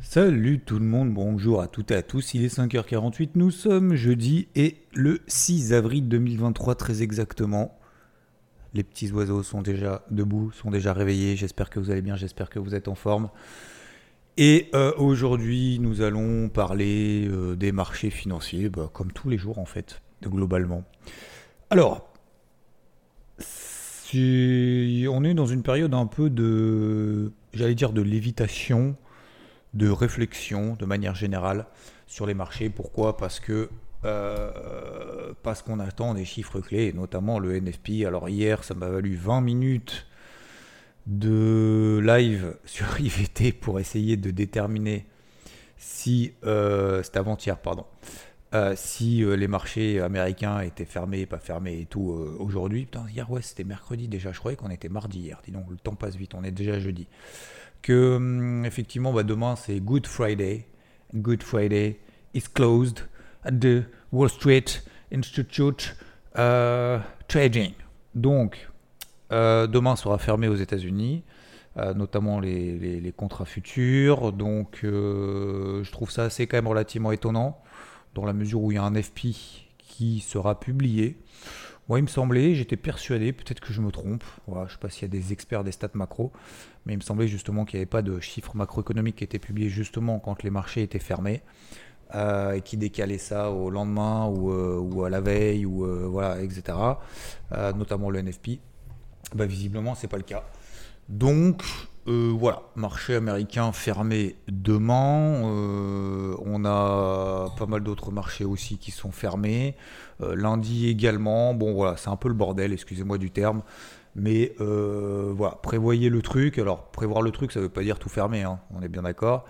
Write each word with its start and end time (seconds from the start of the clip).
Salut 0.00 0.60
tout 0.60 0.78
le 0.78 0.84
monde, 0.84 1.12
bonjour 1.12 1.60
à 1.60 1.66
toutes 1.66 1.90
et 1.90 1.96
à 1.96 2.02
tous. 2.02 2.32
Il 2.32 2.44
est 2.44 2.56
5h48, 2.56 3.30
nous 3.34 3.50
sommes 3.50 3.96
jeudi 3.96 4.46
et 4.54 4.76
le 4.94 5.20
6 5.26 5.72
avril 5.72 6.08
2023 6.08 6.76
très 6.76 7.02
exactement. 7.02 7.76
Les 8.74 8.84
petits 8.84 9.10
oiseaux 9.10 9.42
sont 9.42 9.60
déjà 9.60 10.04
debout, 10.10 10.52
sont 10.52 10.70
déjà 10.70 10.92
réveillés. 10.92 11.34
J'espère 11.34 11.68
que 11.68 11.80
vous 11.80 11.90
allez 11.90 12.00
bien, 12.00 12.14
j'espère 12.14 12.48
que 12.48 12.60
vous 12.60 12.76
êtes 12.76 12.86
en 12.86 12.94
forme. 12.94 13.28
Et 14.36 14.70
euh, 14.72 14.92
aujourd'hui, 14.98 15.80
nous 15.80 16.00
allons 16.00 16.48
parler 16.48 17.26
euh, 17.28 17.56
des 17.56 17.72
marchés 17.72 18.10
financiers, 18.10 18.68
bah, 18.68 18.88
comme 18.92 19.12
tous 19.12 19.28
les 19.28 19.36
jours 19.36 19.58
en 19.58 19.66
fait, 19.66 20.00
globalement. 20.22 20.84
Alors, 21.70 22.08
si 23.40 25.06
on 25.10 25.24
est 25.24 25.34
dans 25.34 25.46
une 25.46 25.64
période 25.64 25.92
un 25.92 26.06
peu 26.06 26.30
de, 26.30 27.32
j'allais 27.52 27.74
dire, 27.74 27.92
de 27.92 28.00
lévitation, 28.00 28.96
de 29.78 29.88
réflexion 29.88 30.74
de 30.74 30.84
manière 30.84 31.14
générale 31.14 31.66
sur 32.06 32.26
les 32.26 32.34
marchés. 32.34 32.68
Pourquoi? 32.68 33.16
Parce 33.16 33.40
que 33.40 33.70
euh, 34.04 35.32
parce 35.42 35.62
qu'on 35.62 35.80
attend 35.80 36.14
des 36.14 36.24
chiffres 36.24 36.60
clés, 36.60 36.92
notamment 36.92 37.38
le 37.38 37.58
NFP. 37.60 38.06
Alors 38.06 38.28
hier, 38.28 38.62
ça 38.64 38.74
m'a 38.74 38.88
valu 38.88 39.16
20 39.16 39.40
minutes 39.40 40.06
de 41.06 42.00
live 42.04 42.56
sur 42.64 43.00
IVT 43.00 43.52
pour 43.52 43.80
essayer 43.80 44.16
de 44.16 44.30
déterminer 44.30 45.06
si 45.76 46.32
euh, 46.44 47.02
c'était 47.02 47.18
avant-hier, 47.18 47.58
pardon. 47.58 47.86
Euh, 48.54 48.72
si 48.76 49.22
les 49.24 49.46
marchés 49.46 50.00
américains 50.00 50.60
étaient 50.60 50.86
fermés, 50.86 51.26
pas 51.26 51.38
fermés 51.38 51.80
et 51.80 51.86
tout 51.86 52.36
aujourd'hui. 52.38 52.84
Putain, 52.84 53.06
hier, 53.12 53.30
ouais, 53.30 53.42
c'était 53.42 53.64
mercredi 53.64 54.08
déjà. 54.08 54.32
Je 54.32 54.38
croyais 54.38 54.56
qu'on 54.56 54.70
était 54.70 54.88
mardi 54.88 55.20
hier. 55.20 55.40
Dis 55.44 55.50
donc, 55.52 55.66
le 55.70 55.76
temps 55.76 55.94
passe 55.94 56.16
vite. 56.16 56.34
On 56.34 56.42
est 56.44 56.50
déjà 56.50 56.78
jeudi. 56.78 57.08
Que 57.82 58.16
hum, 58.16 58.64
effectivement, 58.64 59.12
bah, 59.12 59.22
demain 59.22 59.56
c'est 59.56 59.80
Good 59.80 60.06
Friday. 60.06 60.66
Good 61.14 61.42
Friday 61.42 61.98
is 62.34 62.42
closed 62.52 63.00
at 63.44 63.52
the 63.52 63.84
Wall 64.12 64.28
Street 64.28 64.82
Institute 65.12 65.96
uh, 66.36 66.98
Trading. 67.28 67.72
Donc, 68.14 68.68
euh, 69.32 69.66
demain 69.66 69.96
sera 69.96 70.18
fermé 70.18 70.48
aux 70.48 70.56
États-Unis, 70.56 71.22
euh, 71.76 71.94
notamment 71.94 72.40
les, 72.40 73.12
contrats 73.16 73.44
futurs. 73.44 74.32
Donc, 74.32 74.80
euh, 74.84 75.82
je 75.84 75.92
trouve 75.92 76.10
ça 76.10 76.24
assez 76.24 76.46
quand 76.46 76.56
même 76.56 76.68
relativement 76.68 77.12
étonnant, 77.12 77.60
dans 78.14 78.24
la 78.24 78.32
mesure 78.32 78.62
où 78.62 78.72
il 78.72 78.76
y 78.76 78.78
a 78.78 78.84
un 78.84 78.94
FP 78.94 79.28
qui 79.78 80.20
sera 80.20 80.58
publié. 80.58 81.18
Moi, 81.88 81.98
il 81.98 82.02
me 82.02 82.08
semblait, 82.08 82.54
j'étais 82.54 82.76
persuadé, 82.76 83.32
peut-être 83.32 83.60
que 83.60 83.72
je 83.72 83.80
me 83.80 83.90
trompe. 83.90 84.24
Je 84.46 84.52
ne 84.52 84.68
sais 84.68 84.76
pas 84.78 84.90
s'il 84.90 85.02
y 85.02 85.04
a 85.04 85.08
des 85.08 85.32
experts 85.32 85.64
des 85.64 85.72
stats 85.72 85.88
macro, 85.94 86.32
mais 86.84 86.94
il 86.94 86.96
me 86.96 87.02
semblait 87.02 87.28
justement 87.28 87.64
qu'il 87.64 87.78
n'y 87.78 87.82
avait 87.82 87.86
pas 87.86 88.02
de 88.02 88.20
chiffres 88.20 88.56
macroéconomiques 88.56 89.16
qui 89.16 89.24
étaient 89.24 89.38
publiés 89.38 89.70
justement 89.70 90.18
quand 90.18 90.42
les 90.42 90.50
marchés 90.50 90.82
étaient 90.82 90.98
fermés. 90.98 91.42
euh, 92.14 92.52
et 92.52 92.62
qui 92.62 92.78
décalaient 92.78 93.18
ça 93.18 93.50
au 93.50 93.68
lendemain 93.68 94.26
ou, 94.28 94.50
euh, 94.50 94.78
ou 94.78 95.04
à 95.04 95.10
la 95.10 95.20
veille 95.20 95.66
ou 95.66 95.84
euh, 95.84 96.06
voilà 96.08 96.40
etc 96.40 96.72
notamment 97.74 98.08
le 98.08 98.22
NFP 98.22 98.60
bah, 99.34 99.46
visiblement, 99.46 99.94
c'est 99.94 100.08
pas 100.08 100.16
le 100.16 100.22
cas. 100.22 100.44
Donc, 101.08 101.62
euh, 102.08 102.32
voilà, 102.34 102.62
marché 102.74 103.14
américain 103.14 103.70
fermé 103.72 104.36
demain. 104.48 105.44
Euh, 105.44 106.34
on 106.44 106.64
a 106.64 107.54
pas 107.58 107.66
mal 107.66 107.82
d'autres 107.82 108.10
marchés 108.10 108.46
aussi 108.46 108.78
qui 108.78 108.90
sont 108.90 109.12
fermés. 109.12 109.76
Euh, 110.22 110.34
lundi 110.34 110.88
également. 110.88 111.52
Bon, 111.52 111.74
voilà, 111.74 111.98
c'est 111.98 112.08
un 112.08 112.16
peu 112.16 112.28
le 112.28 112.34
bordel, 112.34 112.72
excusez-moi 112.72 113.18
du 113.18 113.30
terme. 113.30 113.62
Mais 114.16 114.54
voilà, 114.58 115.56
prévoyez 115.62 116.08
le 116.08 116.22
truc. 116.22 116.58
Alors, 116.58 116.90
prévoir 116.90 117.22
le 117.22 117.30
truc, 117.30 117.52
ça 117.52 117.60
veut 117.60 117.68
pas 117.68 117.82
dire 117.82 117.98
tout 117.98 118.08
fermer, 118.08 118.42
hein, 118.42 118.58
on 118.74 118.82
est 118.82 118.88
bien 118.88 119.02
d'accord. 119.02 119.44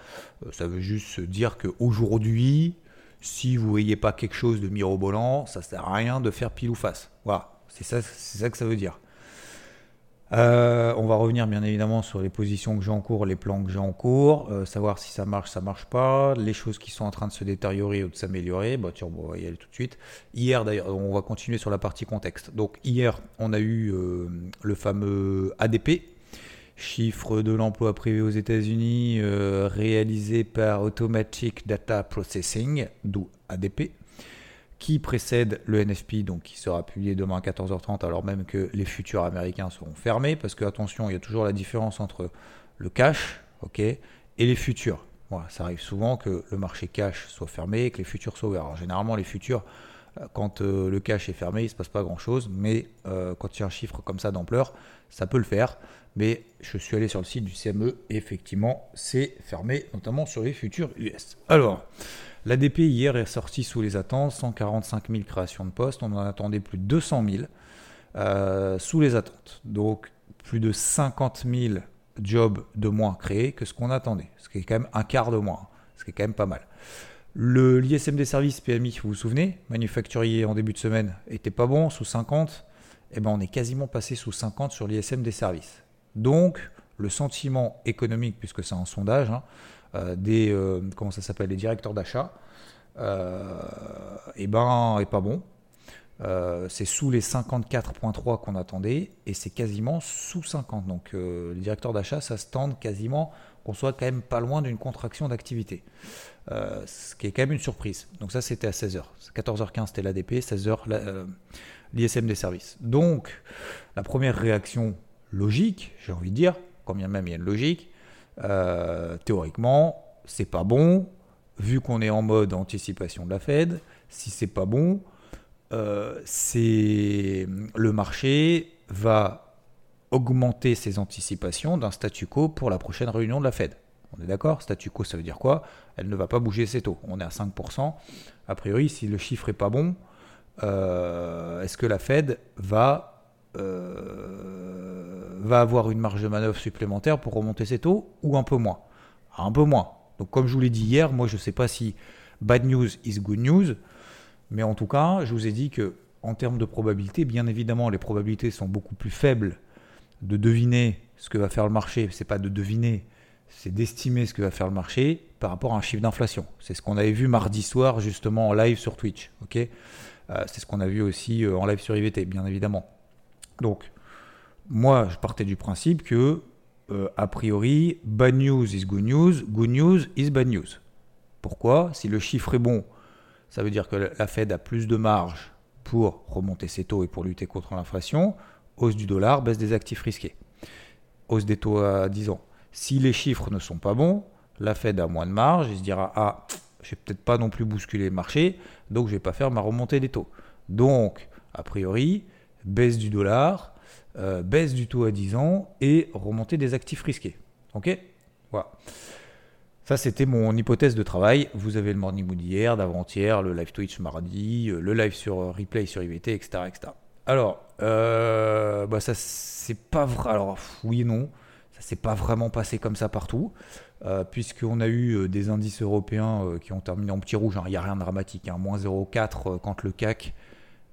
Ça 0.50 0.66
veut 0.66 0.80
juste 0.80 1.20
dire 1.20 1.56
qu'aujourd'hui, 1.58 2.74
si 3.20 3.56
vous 3.56 3.68
voyez 3.70 3.96
pas 3.96 4.12
quelque 4.12 4.34
chose 4.34 4.60
de 4.60 4.68
mirobolant, 4.68 5.46
ça 5.46 5.62
sert 5.62 5.88
à 5.88 5.94
rien 5.94 6.20
de 6.20 6.30
faire 6.30 6.50
pile 6.50 6.70
ou 6.70 6.74
face. 6.74 7.10
Voilà, 7.24 7.52
c'est 7.68 7.84
ça, 7.84 8.02
c'est 8.02 8.38
ça 8.38 8.50
que 8.50 8.58
ça 8.58 8.66
veut 8.66 8.76
dire. 8.76 8.98
Euh, 10.32 10.92
on 10.96 11.06
va 11.06 11.16
revenir 11.16 11.46
bien 11.46 11.62
évidemment 11.62 12.02
sur 12.02 12.20
les 12.20 12.28
positions 12.28 12.76
que 12.76 12.84
j'ai 12.84 12.90
en 12.90 13.00
cours, 13.00 13.24
les 13.24 13.36
plans 13.36 13.62
que 13.64 13.70
j'ai 13.70 13.78
en 13.78 13.92
cours, 13.92 14.48
euh, 14.50 14.66
savoir 14.66 14.98
si 14.98 15.10
ça 15.10 15.24
marche, 15.24 15.50
ça 15.50 15.62
marche 15.62 15.86
pas, 15.86 16.34
les 16.34 16.52
choses 16.52 16.78
qui 16.78 16.90
sont 16.90 17.04
en 17.04 17.10
train 17.10 17.28
de 17.28 17.32
se 17.32 17.44
détériorer 17.44 18.04
ou 18.04 18.08
de 18.08 18.16
s'améliorer. 18.16 18.76
Bah, 18.76 18.90
on 19.02 19.28
va 19.28 19.38
y 19.38 19.46
aller 19.46 19.56
tout 19.56 19.68
de 19.68 19.74
suite. 19.74 19.98
Hier 20.34 20.64
d'ailleurs, 20.64 20.94
on 20.94 21.14
va 21.14 21.22
continuer 21.22 21.58
sur 21.58 21.70
la 21.70 21.78
partie 21.78 22.04
contexte. 22.04 22.54
Donc 22.54 22.78
hier, 22.84 23.20
on 23.38 23.52
a 23.52 23.58
eu 23.58 23.90
euh, 23.92 24.28
le 24.62 24.74
fameux 24.74 25.54
ADP, 25.58 26.02
chiffre 26.76 27.40
de 27.40 27.52
l'emploi 27.52 27.94
privé 27.94 28.20
aux 28.20 28.30
États-Unis 28.30 29.20
réalisé 29.22 30.44
par 30.44 30.82
Automatic 30.82 31.66
Data 31.66 32.04
Processing, 32.04 32.86
d'où 33.04 33.28
ADP 33.48 33.90
qui 34.78 34.98
précède 34.98 35.60
le 35.66 35.84
NFP, 35.84 36.24
donc 36.24 36.42
qui 36.42 36.58
sera 36.58 36.86
publié 36.86 37.14
demain 37.14 37.38
à 37.38 37.40
14h30, 37.40 38.04
alors 38.06 38.24
même 38.24 38.44
que 38.44 38.70
les 38.72 38.84
futurs 38.84 39.24
américains 39.24 39.70
seront 39.70 39.94
fermés, 39.94 40.36
parce 40.36 40.54
que 40.54 40.64
attention, 40.64 41.10
il 41.10 41.14
y 41.14 41.16
a 41.16 41.20
toujours 41.20 41.44
la 41.44 41.52
différence 41.52 42.00
entre 42.00 42.30
le 42.76 42.88
cash, 42.88 43.40
ok, 43.62 43.80
et 43.80 43.98
les 44.38 44.54
futurs. 44.54 45.04
Ça 45.48 45.64
arrive 45.64 45.80
souvent 45.80 46.16
que 46.16 46.44
le 46.50 46.56
marché 46.56 46.88
cash 46.88 47.26
soit 47.26 47.48
fermé 47.48 47.84
et 47.84 47.90
que 47.90 47.98
les 47.98 48.04
futurs 48.04 48.36
soient 48.36 48.48
ouverts. 48.48 48.62
Alors, 48.62 48.76
généralement, 48.76 49.14
les 49.14 49.24
futurs, 49.24 49.62
quand 50.32 50.60
euh, 50.60 50.90
le 50.90 51.00
cash 51.00 51.28
est 51.28 51.34
fermé, 51.34 51.62
il 51.62 51.64
ne 51.64 51.70
se 51.70 51.74
passe 51.74 51.88
pas 51.88 52.02
grand-chose, 52.02 52.50
mais 52.52 52.86
euh, 53.06 53.34
quand 53.38 53.56
il 53.56 53.60
y 53.60 53.62
a 53.62 53.66
un 53.66 53.70
chiffre 53.70 54.02
comme 54.02 54.18
ça 54.18 54.30
d'ampleur, 54.30 54.72
ça 55.10 55.26
peut 55.26 55.38
le 55.38 55.44
faire. 55.44 55.78
Mais 56.16 56.44
je 56.60 56.78
suis 56.78 56.96
allé 56.96 57.06
sur 57.06 57.20
le 57.20 57.24
site 57.24 57.44
du 57.44 57.52
CME 57.52 57.96
effectivement, 58.10 58.90
c'est 58.94 59.36
fermé, 59.42 59.86
notamment 59.94 60.26
sur 60.26 60.42
les 60.42 60.52
futurs 60.52 60.90
US. 60.96 61.36
Alors, 61.48 61.86
L'ADP 62.48 62.78
hier 62.78 63.16
est 63.16 63.26
sorti 63.26 63.62
sous 63.62 63.82
les 63.82 63.96
attentes, 63.96 64.32
145 64.32 65.10
000 65.10 65.22
créations 65.24 65.66
de 65.66 65.70
postes, 65.70 66.02
on 66.02 66.12
en 66.12 66.20
attendait 66.20 66.60
plus 66.60 66.78
de 66.78 66.84
200 66.84 67.24
000 67.28 67.44
euh, 68.16 68.78
sous 68.78 69.00
les 69.00 69.16
attentes. 69.16 69.60
Donc 69.64 70.10
plus 70.44 70.58
de 70.58 70.72
50 70.72 71.44
000 71.46 71.80
jobs 72.22 72.64
de 72.74 72.88
moins 72.88 73.14
créés 73.20 73.52
que 73.52 73.66
ce 73.66 73.74
qu'on 73.74 73.90
attendait, 73.90 74.30
ce 74.38 74.48
qui 74.48 74.58
est 74.58 74.62
quand 74.62 74.76
même 74.76 74.88
un 74.94 75.02
quart 75.02 75.30
de 75.30 75.36
moins, 75.36 75.68
ce 75.96 76.04
qui 76.04 76.10
est 76.10 76.14
quand 76.14 76.24
même 76.24 76.32
pas 76.32 76.46
mal. 76.46 76.62
Le 77.40 77.78
l'ISM 77.78 78.16
des 78.16 78.24
services 78.24 78.60
PMI, 78.60 78.98
vous 79.00 79.10
vous 79.10 79.14
souvenez, 79.14 79.58
manufacturier 79.68 80.44
en 80.44 80.56
début 80.56 80.72
de 80.72 80.78
semaine 80.78 81.14
était 81.28 81.52
pas 81.52 81.68
bon, 81.68 81.88
sous 81.88 82.04
50, 82.04 82.64
et 83.12 83.20
ben 83.20 83.30
on 83.30 83.38
est 83.38 83.46
quasiment 83.46 83.86
passé 83.86 84.16
sous 84.16 84.32
50 84.32 84.72
sur 84.72 84.88
l'ISM 84.88 85.22
des 85.22 85.30
services. 85.30 85.84
Donc 86.16 86.58
le 86.96 87.08
sentiment 87.08 87.80
économique, 87.86 88.40
puisque 88.40 88.64
c'est 88.64 88.74
un 88.74 88.84
sondage, 88.84 89.30
hein, 89.30 89.44
euh, 89.94 90.16
des 90.16 90.50
euh, 90.50 90.80
ça 91.12 91.22
s'appelle, 91.22 91.54
directeurs 91.54 91.94
d'achat, 91.94 92.32
euh, 92.98 93.62
et 94.34 94.48
ben 94.48 94.98
est 94.98 95.06
pas 95.06 95.20
bon. 95.20 95.40
C'est 96.68 96.86
sous 96.86 97.12
les 97.12 97.20
54.3 97.20 98.40
qu'on 98.40 98.56
attendait 98.56 99.12
et 99.26 99.34
c'est 99.34 99.50
quasiment 99.50 100.00
sous 100.00 100.42
50. 100.42 100.88
Donc 100.88 101.12
les 101.12 101.60
directeurs 101.60 101.92
d'achat, 101.92 102.20
ça 102.20 102.36
se 102.36 102.46
tente 102.46 102.80
quasiment 102.80 103.30
qu'on 103.62 103.74
soit 103.74 103.92
quand 103.92 104.06
même 104.06 104.22
pas 104.22 104.40
loin 104.40 104.60
d'une 104.60 104.78
contraction 104.78 105.28
d'activité. 105.28 105.84
Euh, 106.50 106.82
ce 106.86 107.14
qui 107.14 107.26
est 107.26 107.32
quand 107.32 107.42
même 107.42 107.52
une 107.52 107.58
surprise. 107.58 108.08
Donc 108.20 108.32
ça 108.32 108.40
c'était 108.40 108.66
à 108.66 108.70
16h. 108.70 109.02
14h15 109.34 109.88
c'était 109.88 110.02
l'ADP, 110.02 110.40
16h 110.40 110.78
la- 110.86 110.96
euh, 110.96 111.24
l'ISM 111.92 112.26
des 112.26 112.34
services. 112.34 112.78
Donc 112.80 113.42
la 113.96 114.02
première 114.02 114.34
réaction 114.34 114.96
logique, 115.30 115.92
j'ai 116.06 116.12
envie 116.12 116.30
de 116.30 116.36
dire, 116.36 116.54
quand 116.86 116.94
bien 116.94 117.08
même 117.08 117.26
il 117.26 117.30
y 117.30 117.32
a 117.34 117.36
une 117.36 117.44
logique, 117.44 117.90
euh, 118.44 119.18
théoriquement, 119.26 120.02
c'est 120.24 120.46
pas 120.46 120.64
bon, 120.64 121.06
vu 121.58 121.80
qu'on 121.80 122.00
est 122.00 122.08
en 122.10 122.22
mode 122.22 122.54
anticipation 122.54 123.26
de 123.26 123.30
la 123.30 123.40
Fed, 123.40 123.80
si 124.08 124.30
c'est 124.30 124.46
pas 124.46 124.64
bon, 124.64 125.02
euh, 125.74 126.18
c'est 126.24 127.46
le 127.74 127.92
marché 127.92 128.72
va 128.88 129.54
augmenter 130.10 130.74
ses 130.74 130.98
anticipations 130.98 131.76
d'un 131.76 131.90
statu 131.90 132.26
quo 132.26 132.48
pour 132.48 132.70
la 132.70 132.78
prochaine 132.78 133.10
réunion 133.10 133.38
de 133.38 133.44
la 133.44 133.52
Fed. 133.52 133.74
On 134.16 134.22
est 134.22 134.26
d'accord 134.26 134.62
Statu 134.62 134.90
quo, 134.90 135.04
ça 135.04 135.16
veut 135.16 135.22
dire 135.22 135.38
quoi? 135.38 135.62
Elle 135.96 136.08
ne 136.08 136.16
va 136.16 136.26
pas 136.26 136.38
bouger 136.38 136.66
ses 136.66 136.82
taux. 136.82 136.98
On 137.04 137.20
est 137.20 137.24
à 137.24 137.28
5%. 137.28 137.94
A 138.48 138.54
priori, 138.54 138.88
si 138.88 139.06
le 139.06 139.18
chiffre 139.18 139.48
est 139.48 139.54
pas 139.54 139.68
bon, 139.68 139.94
euh, 140.62 141.62
est-ce 141.62 141.76
que 141.76 141.86
la 141.86 141.98
Fed 141.98 142.38
va 142.56 143.14
va 145.40 145.60
avoir 145.60 145.90
une 145.90 145.98
marge 145.98 146.22
de 146.22 146.28
manœuvre 146.28 146.56
supplémentaire 146.56 147.18
pour 147.18 147.34
remonter 147.34 147.64
ses 147.64 147.80
taux 147.80 148.08
ou 148.22 148.36
un 148.36 148.44
peu 148.44 148.56
moins? 148.56 148.78
Un 149.36 149.50
peu 149.50 149.64
moins. 149.64 149.90
Donc 150.18 150.30
comme 150.30 150.46
je 150.46 150.54
vous 150.54 150.60
l'ai 150.60 150.70
dit 150.70 150.84
hier, 150.84 151.12
moi 151.12 151.26
je 151.26 151.34
ne 151.34 151.40
sais 151.40 151.52
pas 151.52 151.66
si 151.66 151.94
bad 152.40 152.64
news 152.64 152.88
is 153.04 153.20
good 153.20 153.38
news, 153.38 153.74
mais 154.50 154.62
en 154.62 154.74
tout 154.74 154.86
cas, 154.86 155.24
je 155.24 155.32
vous 155.32 155.46
ai 155.46 155.52
dit 155.52 155.70
que 155.70 155.94
en 156.22 156.34
termes 156.34 156.58
de 156.58 156.64
probabilité, 156.64 157.24
bien 157.24 157.46
évidemment, 157.46 157.90
les 157.90 157.98
probabilités 157.98 158.50
sont 158.50 158.66
beaucoup 158.66 158.94
plus 158.94 159.10
faibles 159.10 159.58
de 160.22 160.36
deviner 160.36 161.00
ce 161.16 161.28
que 161.28 161.38
va 161.38 161.48
faire 161.48 161.64
le 161.64 161.72
marché. 161.72 162.08
C'est 162.10 162.24
pas 162.24 162.38
de 162.38 162.48
deviner, 162.48 163.04
c'est 163.48 163.74
d'estimer 163.74 164.26
ce 164.26 164.34
que 164.34 164.42
va 164.42 164.50
faire 164.50 164.66
le 164.66 164.74
marché 164.74 165.26
par 165.40 165.50
rapport 165.50 165.74
à 165.74 165.76
un 165.76 165.80
chiffre 165.80 166.02
d'inflation. 166.02 166.46
C'est 166.60 166.74
ce 166.74 166.82
qu'on 166.82 166.96
avait 166.96 167.12
vu 167.12 167.28
mardi 167.28 167.62
soir 167.62 168.00
justement 168.00 168.48
en 168.48 168.52
live 168.52 168.78
sur 168.78 168.96
Twitch. 168.96 169.30
Euh, 169.54 170.44
c'est 170.46 170.60
ce 170.60 170.66
qu'on 170.66 170.80
a 170.80 170.86
vu 170.86 171.02
aussi 171.02 171.44
euh, 171.44 171.56
en 171.56 171.66
live 171.66 171.80
sur 171.80 171.96
IVT, 171.96 172.24
bien 172.26 172.44
évidemment. 172.46 172.88
Donc, 173.60 173.90
moi, 174.68 175.08
je 175.10 175.16
partais 175.16 175.44
du 175.44 175.56
principe 175.56 176.02
que, 176.02 176.42
euh, 176.90 177.08
a 177.16 177.26
priori, 177.26 177.98
bad 178.04 178.34
news 178.34 178.74
is 178.74 178.84
good 178.84 179.04
news, 179.04 179.42
good 179.48 179.70
news 179.70 180.00
is 180.16 180.30
bad 180.30 180.48
news. 180.48 180.78
Pourquoi? 181.40 181.90
Si 181.94 182.08
le 182.08 182.18
chiffre 182.18 182.54
est 182.54 182.58
bon, 182.58 182.84
ça 183.50 183.62
veut 183.62 183.70
dire 183.70 183.88
que 183.88 183.96
la 183.96 184.26
Fed 184.26 184.52
a 184.52 184.58
plus 184.58 184.86
de 184.86 184.96
marge 184.96 185.52
pour 185.84 186.24
remonter 186.28 186.68
ses 186.68 186.84
taux 186.84 187.02
et 187.02 187.08
pour 187.08 187.24
lutter 187.24 187.46
contre 187.46 187.74
l'inflation. 187.74 188.36
Hausse 188.76 188.96
du 188.96 189.06
dollar, 189.06 189.42
baisse 189.42 189.58
des 189.58 189.72
actifs 189.72 190.02
risqués. 190.02 190.36
Hausse 191.28 191.46
des 191.46 191.56
taux 191.56 191.78
à 191.78 192.08
10 192.08 192.30
ans. 192.30 192.40
Si 192.72 192.98
les 192.98 193.12
chiffres 193.12 193.50
ne 193.50 193.58
sont 193.58 193.78
pas 193.78 193.94
bons, 193.94 194.24
la 194.60 194.74
Fed 194.74 195.00
a 195.00 195.06
moins 195.06 195.26
de 195.26 195.32
marge, 195.32 195.68
il 195.70 195.78
se 195.78 195.82
dira 195.82 196.12
Ah, 196.16 196.46
je 196.82 196.90
vais 196.90 196.96
peut-être 197.04 197.24
pas 197.24 197.38
non 197.38 197.50
plus 197.50 197.64
bousculer 197.64 198.06
le 198.06 198.14
marché, 198.14 198.58
donc 198.90 199.08
je 199.08 199.12
vais 199.12 199.20
pas 199.20 199.32
faire 199.32 199.50
ma 199.50 199.60
remontée 199.60 200.00
des 200.00 200.08
taux. 200.08 200.28
Donc, 200.68 201.28
a 201.54 201.62
priori, 201.62 202.24
baisse 202.64 202.98
du 202.98 203.10
dollar, 203.10 203.74
euh, 204.16 204.42
baisse 204.42 204.74
du 204.74 204.86
taux 204.86 205.04
à 205.04 205.10
10 205.10 205.36
ans 205.36 205.74
et 205.80 206.10
remontée 206.12 206.56
des 206.56 206.74
actifs 206.74 207.02
risqués. 207.02 207.38
Ok? 207.74 207.98
Voilà. 208.50 208.70
Ça, 209.88 209.96
c'était 209.96 210.26
mon 210.26 210.54
hypothèse 210.54 210.94
de 210.94 211.02
travail. 211.02 211.48
Vous 211.54 211.78
avez 211.78 211.94
le 211.94 211.98
morning 211.98 212.26
mood 212.26 212.36
d'hier, 212.36 212.76
d'avant-hier, 212.76 213.40
le 213.40 213.54
live 213.54 213.72
Twitch 213.72 213.98
mardi, 214.00 214.68
euh, 214.68 214.80
le 214.80 214.92
live 214.92 215.14
sur 215.14 215.40
euh, 215.40 215.50
replay 215.50 215.86
sur 215.86 216.02
IVT, 216.02 216.34
etc. 216.34 216.64
etc. 216.66 216.92
Alors, 217.24 217.64
euh, 217.80 218.86
bah 218.86 219.00
ça, 219.00 219.14
c'est 219.14 219.78
pas 219.78 220.04
vrai. 220.04 220.28
Alors, 220.30 220.58
oui 220.84 221.00
et 221.00 221.04
non. 221.04 221.30
Ça 221.80 221.96
pas 221.96 222.14
vraiment 222.14 222.50
passé 222.50 222.78
comme 222.78 222.96
ça 222.96 223.08
partout, 223.08 223.52
puisqu'on 224.30 224.80
a 224.80 224.88
eu 224.88 225.28
des 225.28 225.48
indices 225.48 225.82
européens 225.82 226.58
qui 226.60 226.72
ont 226.72 226.80
terminé 226.80 227.10
en 227.12 227.18
petit 227.18 227.36
rouge. 227.36 227.56
Hein. 227.56 227.62
Il 227.66 227.70
n'y 227.70 227.76
a 227.76 227.82
rien 227.82 227.94
de 227.94 228.00
dramatique. 228.00 228.48
Hein. 228.48 228.58
Moins 228.58 228.78
0,4 228.78 229.60
quand 229.60 229.82
le 229.82 229.92
CAC 229.92 230.34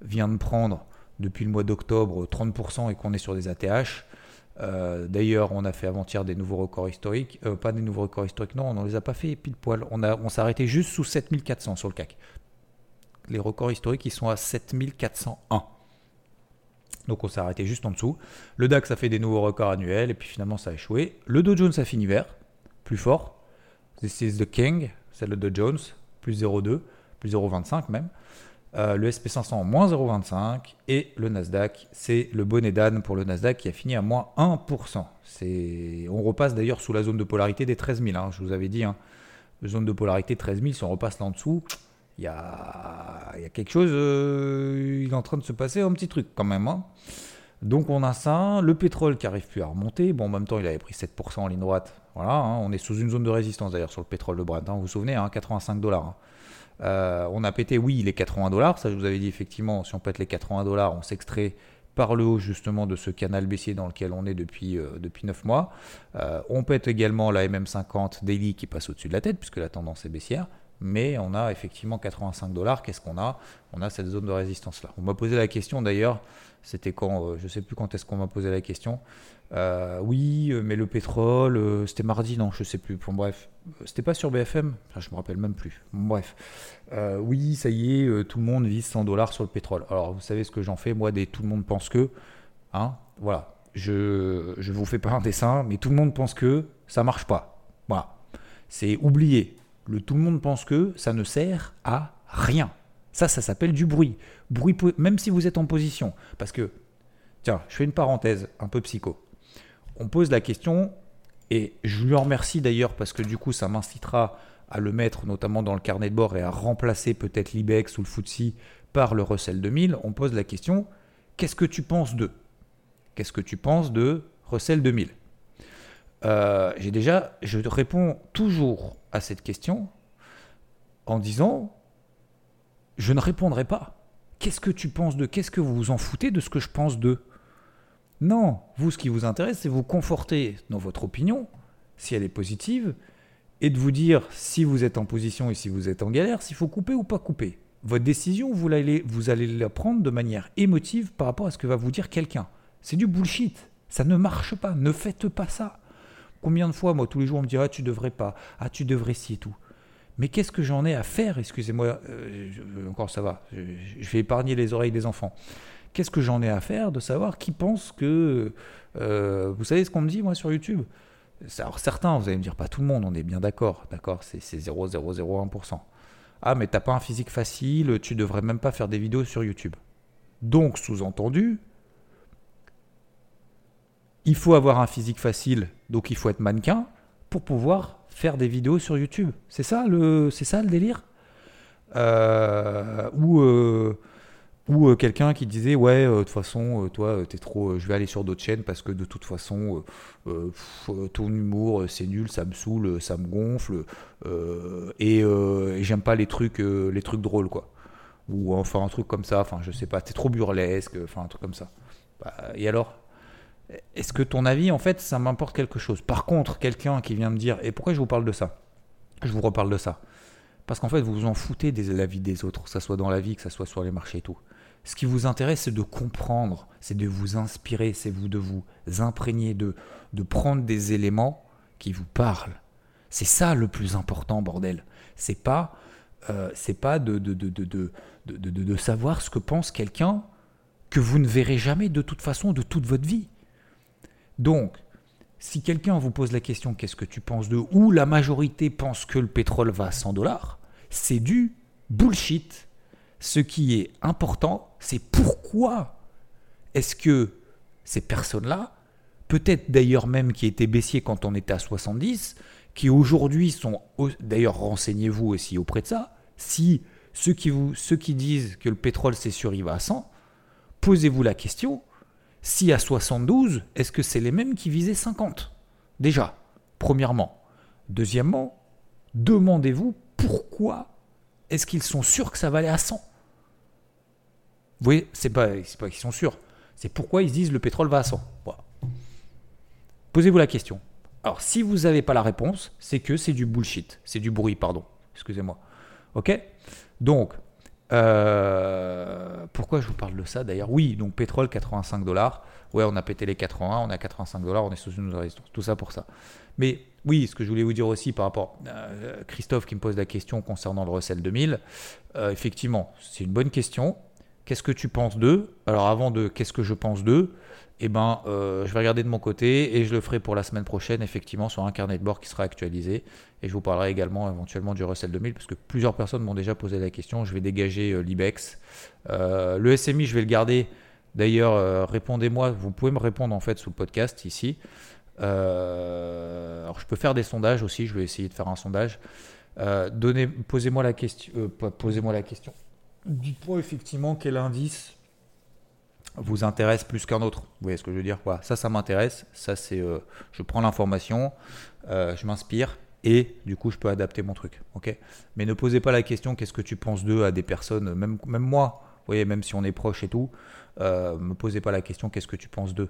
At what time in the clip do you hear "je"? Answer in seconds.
38.32-38.44, 58.90-58.96, 77.38-77.44, 82.52-82.64, 85.00-85.10, 93.74-94.54, 94.58-94.72, 107.70-107.76, 111.84-112.06, 127.42-127.60, 132.98-133.14, 136.60-136.70, 163.52-164.10, 197.78-197.88, 209.62-209.72, 217.94-218.00, 219.24-219.32, 299.82-299.88, 307.44-307.50, 316.64-316.74, 318.66-318.74, 319.86-319.94, 323.50-323.54, 327.26-327.34, 330.06-330.16, 336.78-336.86, 337.88-337.94, 347.92-347.98, 350.32-350.44, 352.16-352.26, 353.72-353.78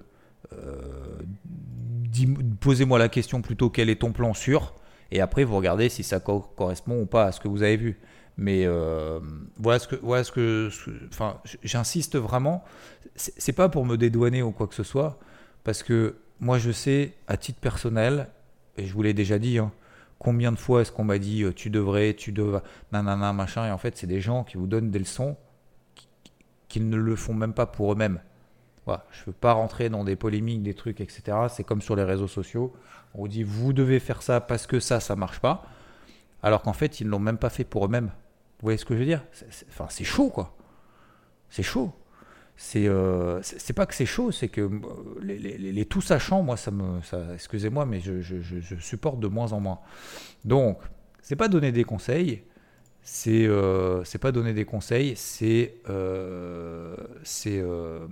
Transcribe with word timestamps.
posez-moi 2.61 2.99
la 2.99 3.09
question 3.09 3.41
plutôt 3.41 3.69
quel 3.69 3.89
est 3.89 4.01
ton 4.01 4.13
plan 4.13 4.33
sûr? 4.33 4.75
Et 5.11 5.19
après 5.19 5.43
vous 5.43 5.55
regardez 5.55 5.89
si 5.89 6.03
ça 6.03 6.19
correspond 6.19 7.01
ou 7.01 7.05
pas 7.05 7.25
à 7.25 7.31
ce 7.31 7.39
que 7.39 7.47
vous 7.47 7.63
avez 7.63 7.77
vu. 7.77 7.99
Mais 8.37 8.65
euh, 8.65 9.19
voilà 9.57 9.79
ce 9.79 9.87
que, 9.87 9.95
voilà 9.95 10.23
ce 10.23 10.31
que, 10.31 10.69
enfin, 11.09 11.39
j'insiste 11.63 12.17
vraiment. 12.17 12.63
C'est 13.15 13.53
pas 13.53 13.69
pour 13.69 13.85
me 13.85 13.95
dédouaner 13.95 14.41
ou 14.41 14.51
quoi 14.51 14.67
que 14.67 14.75
ce 14.75 14.83
soit, 14.83 15.17
parce 15.63 15.83
que 15.83 16.15
moi 16.39 16.57
je 16.57 16.71
sais 16.71 17.13
à 17.27 17.37
titre 17.37 17.59
personnel, 17.59 18.27
et 18.77 18.85
je 18.85 18.93
vous 18.93 19.01
l'ai 19.01 19.13
déjà 19.13 19.39
dit, 19.39 19.57
hein, 19.57 19.71
combien 20.19 20.51
de 20.51 20.57
fois 20.57 20.81
est-ce 20.81 20.91
qu'on 20.91 21.05
m'a 21.05 21.17
dit 21.17 21.43
euh, 21.43 21.53
tu 21.53 21.69
devrais, 21.69 22.13
tu 22.13 22.33
devrais, 22.33 22.61
nanana, 22.91 23.31
machin, 23.31 23.67
et 23.67 23.71
en 23.71 23.77
fait 23.77 23.95
c'est 23.95 24.07
des 24.07 24.19
gens 24.19 24.43
qui 24.43 24.57
vous 24.57 24.67
donnent 24.67 24.91
des 24.91 24.99
leçons 24.99 25.37
qui, 26.67 26.81
ne 26.81 26.97
le 26.97 27.15
font 27.15 27.33
même 27.33 27.53
pas 27.53 27.67
pour 27.67 27.93
eux-mêmes. 27.93 28.19
Voilà, 28.85 29.05
je 29.11 29.21
ne 29.21 29.25
veux 29.27 29.31
pas 29.33 29.53
rentrer 29.53 29.87
dans 29.87 30.03
des 30.03 30.17
polémiques, 30.17 30.61
des 30.61 30.73
trucs, 30.73 30.99
etc. 30.99 31.37
C'est 31.49 31.63
comme 31.63 31.81
sur 31.81 31.95
les 31.95 32.03
réseaux 32.03 32.27
sociaux. 32.27 32.73
On 33.13 33.19
vous 33.19 33.27
dit 33.29 33.43
vous 33.43 33.71
devez 33.71 34.01
faire 34.01 34.21
ça 34.21 34.41
parce 34.41 34.67
que 34.67 34.81
ça, 34.81 34.99
ça 34.99 35.15
marche 35.15 35.39
pas. 35.39 35.63
Alors 36.43 36.61
qu'en 36.61 36.73
fait, 36.73 36.99
ils 36.99 37.05
ne 37.05 37.11
l'ont 37.11 37.19
même 37.19 37.37
pas 37.37 37.49
fait 37.49 37.63
pour 37.63 37.85
eux-mêmes. 37.85 38.11
Voyez 38.65 38.77
ce 38.77 38.85
que 38.85 38.95
je 38.95 38.99
veux 38.99 39.05
dire? 39.05 39.23
Enfin, 39.69 39.87
c'est 39.89 40.03
chaud, 40.03 40.29
quoi. 40.29 40.55
C'est 41.49 41.63
chaud. 41.63 41.93
C'est 42.57 42.87
euh, 42.87 43.41
pas 43.75 43.85
que 43.85 43.93
c'est 43.93 44.05
chaud, 44.05 44.31
c'est 44.31 44.47
que 44.47 44.61
euh, 44.61 44.79
les, 45.21 45.85
tout 45.85 46.01
sachants, 46.01 46.41
moi, 46.41 46.57
ça 46.57 46.71
me. 46.71 46.99
Excusez-moi, 47.33 47.85
mais 47.85 47.99
je, 47.99 48.21
je, 48.21 48.41
je, 48.41 48.75
supporte 48.77 49.19
de 49.19 49.27
moins 49.27 49.53
en 49.53 49.59
moins. 49.59 49.79
Donc, 50.45 50.79
c'est 51.21 51.35
pas 51.35 51.47
donner 51.47 51.71
des 51.71 51.83
conseils, 51.83 52.43
c'est 53.07 53.45
euh, 53.45 54.03
pas 54.19 54.31
donner 54.31 54.53
des 54.53 54.65
conseils, 54.65 55.15
c'est 55.15 55.75
euh, 55.89 56.95
c'est 57.23 57.59
euh, 57.59 58.07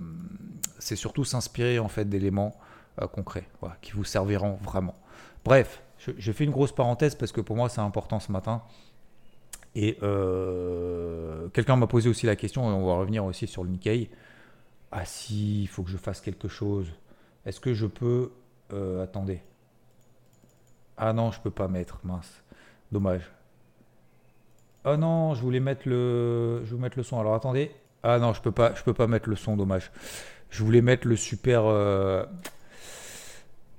surtout 0.78 1.24
s'inspirer 1.24 1.80
en 1.80 1.88
fait 1.88 2.08
d'éléments 2.08 2.56
concrets 3.12 3.48
qui 3.82 3.90
vous 3.90 4.04
serviront 4.04 4.56
vraiment. 4.62 4.94
Bref, 5.44 5.82
j'ai 5.98 6.32
fait 6.32 6.44
une 6.44 6.52
grosse 6.52 6.72
parenthèse 6.72 7.16
parce 7.16 7.32
que 7.32 7.40
pour 7.40 7.56
moi 7.56 7.68
c'est 7.68 7.80
important 7.80 8.20
ce 8.20 8.30
matin. 8.30 8.62
Et 9.74 9.98
euh, 10.02 11.48
quelqu'un 11.48 11.76
m'a 11.76 11.86
posé 11.86 12.08
aussi 12.08 12.26
la 12.26 12.36
question, 12.36 12.70
et 12.70 12.72
on 12.72 12.86
va 12.86 12.94
revenir 12.94 13.24
aussi 13.24 13.46
sur 13.46 13.64
le 13.64 13.70
Nikkei. 13.70 14.10
Ah 14.92 15.04
si, 15.04 15.62
il 15.62 15.68
faut 15.68 15.82
que 15.82 15.90
je 15.90 15.96
fasse 15.96 16.20
quelque 16.20 16.48
chose. 16.48 16.92
Est-ce 17.44 17.60
que 17.60 17.74
je 17.74 17.86
peux... 17.86 18.30
Euh, 18.72 19.02
attendez. 19.02 19.40
Ah 20.96 21.12
non, 21.12 21.32
je 21.32 21.40
peux 21.40 21.50
pas 21.50 21.66
mettre, 21.68 21.98
mince. 22.04 22.42
Dommage. 22.92 23.30
Ah 24.84 24.96
non, 24.96 25.34
je 25.34 25.42
voulais 25.42 25.60
mettre 25.60 25.88
le, 25.88 26.62
je 26.64 26.70
voulais 26.70 26.82
mettre 26.82 26.98
le 26.98 27.02
son. 27.02 27.18
Alors 27.18 27.34
attendez. 27.34 27.72
Ah 28.02 28.18
non, 28.18 28.32
je 28.32 28.40
peux 28.40 28.52
pas, 28.52 28.74
je 28.74 28.82
peux 28.82 28.94
pas 28.94 29.06
mettre 29.06 29.28
le 29.28 29.36
son, 29.36 29.56
dommage. 29.56 29.90
Je 30.50 30.62
voulais 30.62 30.82
mettre 30.82 31.08
le 31.08 31.16
super, 31.16 31.64
euh, 31.64 32.24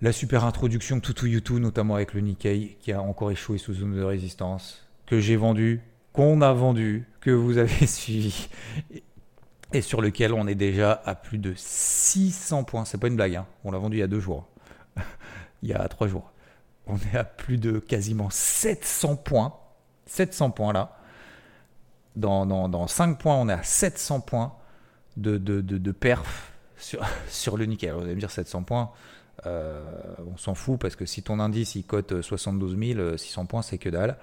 la 0.02 0.12
super 0.12 0.44
introduction 0.44 1.00
Tutu 1.00 1.30
YouTube, 1.30 1.60
notamment 1.60 1.96
avec 1.96 2.14
le 2.14 2.22
Nikkei, 2.22 2.76
qui 2.82 2.92
a 2.92 3.02
encore 3.02 3.32
échoué 3.32 3.58
sous 3.58 3.76
zone 3.76 3.96
de 3.96 4.04
résistance 4.04 4.85
que 5.06 5.20
j'ai 5.20 5.36
vendu, 5.36 5.82
qu'on 6.14 6.42
a 6.42 6.54
vendu, 6.54 7.08
que 7.22 7.32
vous 7.32 7.58
avez 7.58 7.88
suivi 7.88 8.48
et 9.74 9.82
sur 9.82 10.02
lequel 10.02 10.34
on 10.34 10.48
est 10.48 10.56
déjà 10.56 11.02
à 11.06 11.16
plus 11.16 11.38
de 11.38 11.54
600 11.56 12.64
points. 12.64 12.86
C'est 12.86 12.98
pas 12.98 13.08
une 13.08 13.16
blague, 13.16 13.36
hein. 13.36 13.46
on 13.64 13.72
l'a 13.72 13.78
vendu 13.78 13.98
il 13.98 14.00
y 14.00 14.04
a 14.04 14.08
deux 14.08 14.20
jours, 14.20 14.48
il 15.64 15.70
y 15.70 15.74
a 15.74 15.88
trois 15.88 16.08
jours. 16.08 16.32
On 16.88 16.98
est 16.98 17.18
à 17.18 17.24
plus 17.24 17.58
de 17.58 17.80
quasiment 17.80 18.30
700 18.30 19.18
points. 19.18 19.54
700 20.06 20.52
points 20.52 20.72
là. 20.72 20.98
Dans, 22.16 22.46
dans, 22.46 22.70
dans 22.70 22.88
5 22.88 23.18
points, 23.18 23.36
on 23.36 23.50
est 23.50 23.54
à 23.54 23.64
700 23.64 24.22
points 24.22 24.54
de, 25.18 25.38
de, 25.38 25.60
de, 25.60 25.92
perf 25.92 26.54
sur, 26.78 27.06
sur 27.28 27.58
le 27.58 27.66
nickel. 27.66 27.94
vous 27.94 28.02
allez 28.02 28.16
me 28.16 28.20
dire 28.20 28.32
700 28.32 28.64
points, 28.64 28.92
euh, 29.46 29.84
on 30.32 30.38
s'en 30.38 30.56
fout 30.56 30.80
parce 30.80 30.96
que 30.96 31.06
si 31.06 31.22
ton 31.22 31.40
indice 31.40 31.76
il 31.76 31.84
cote 31.84 32.22
72 32.22 32.78
000, 32.78 33.18
600 33.18 33.46
points 33.46 33.62
c'est 33.62 33.78
que 33.78 33.90
dalle. 33.90 34.18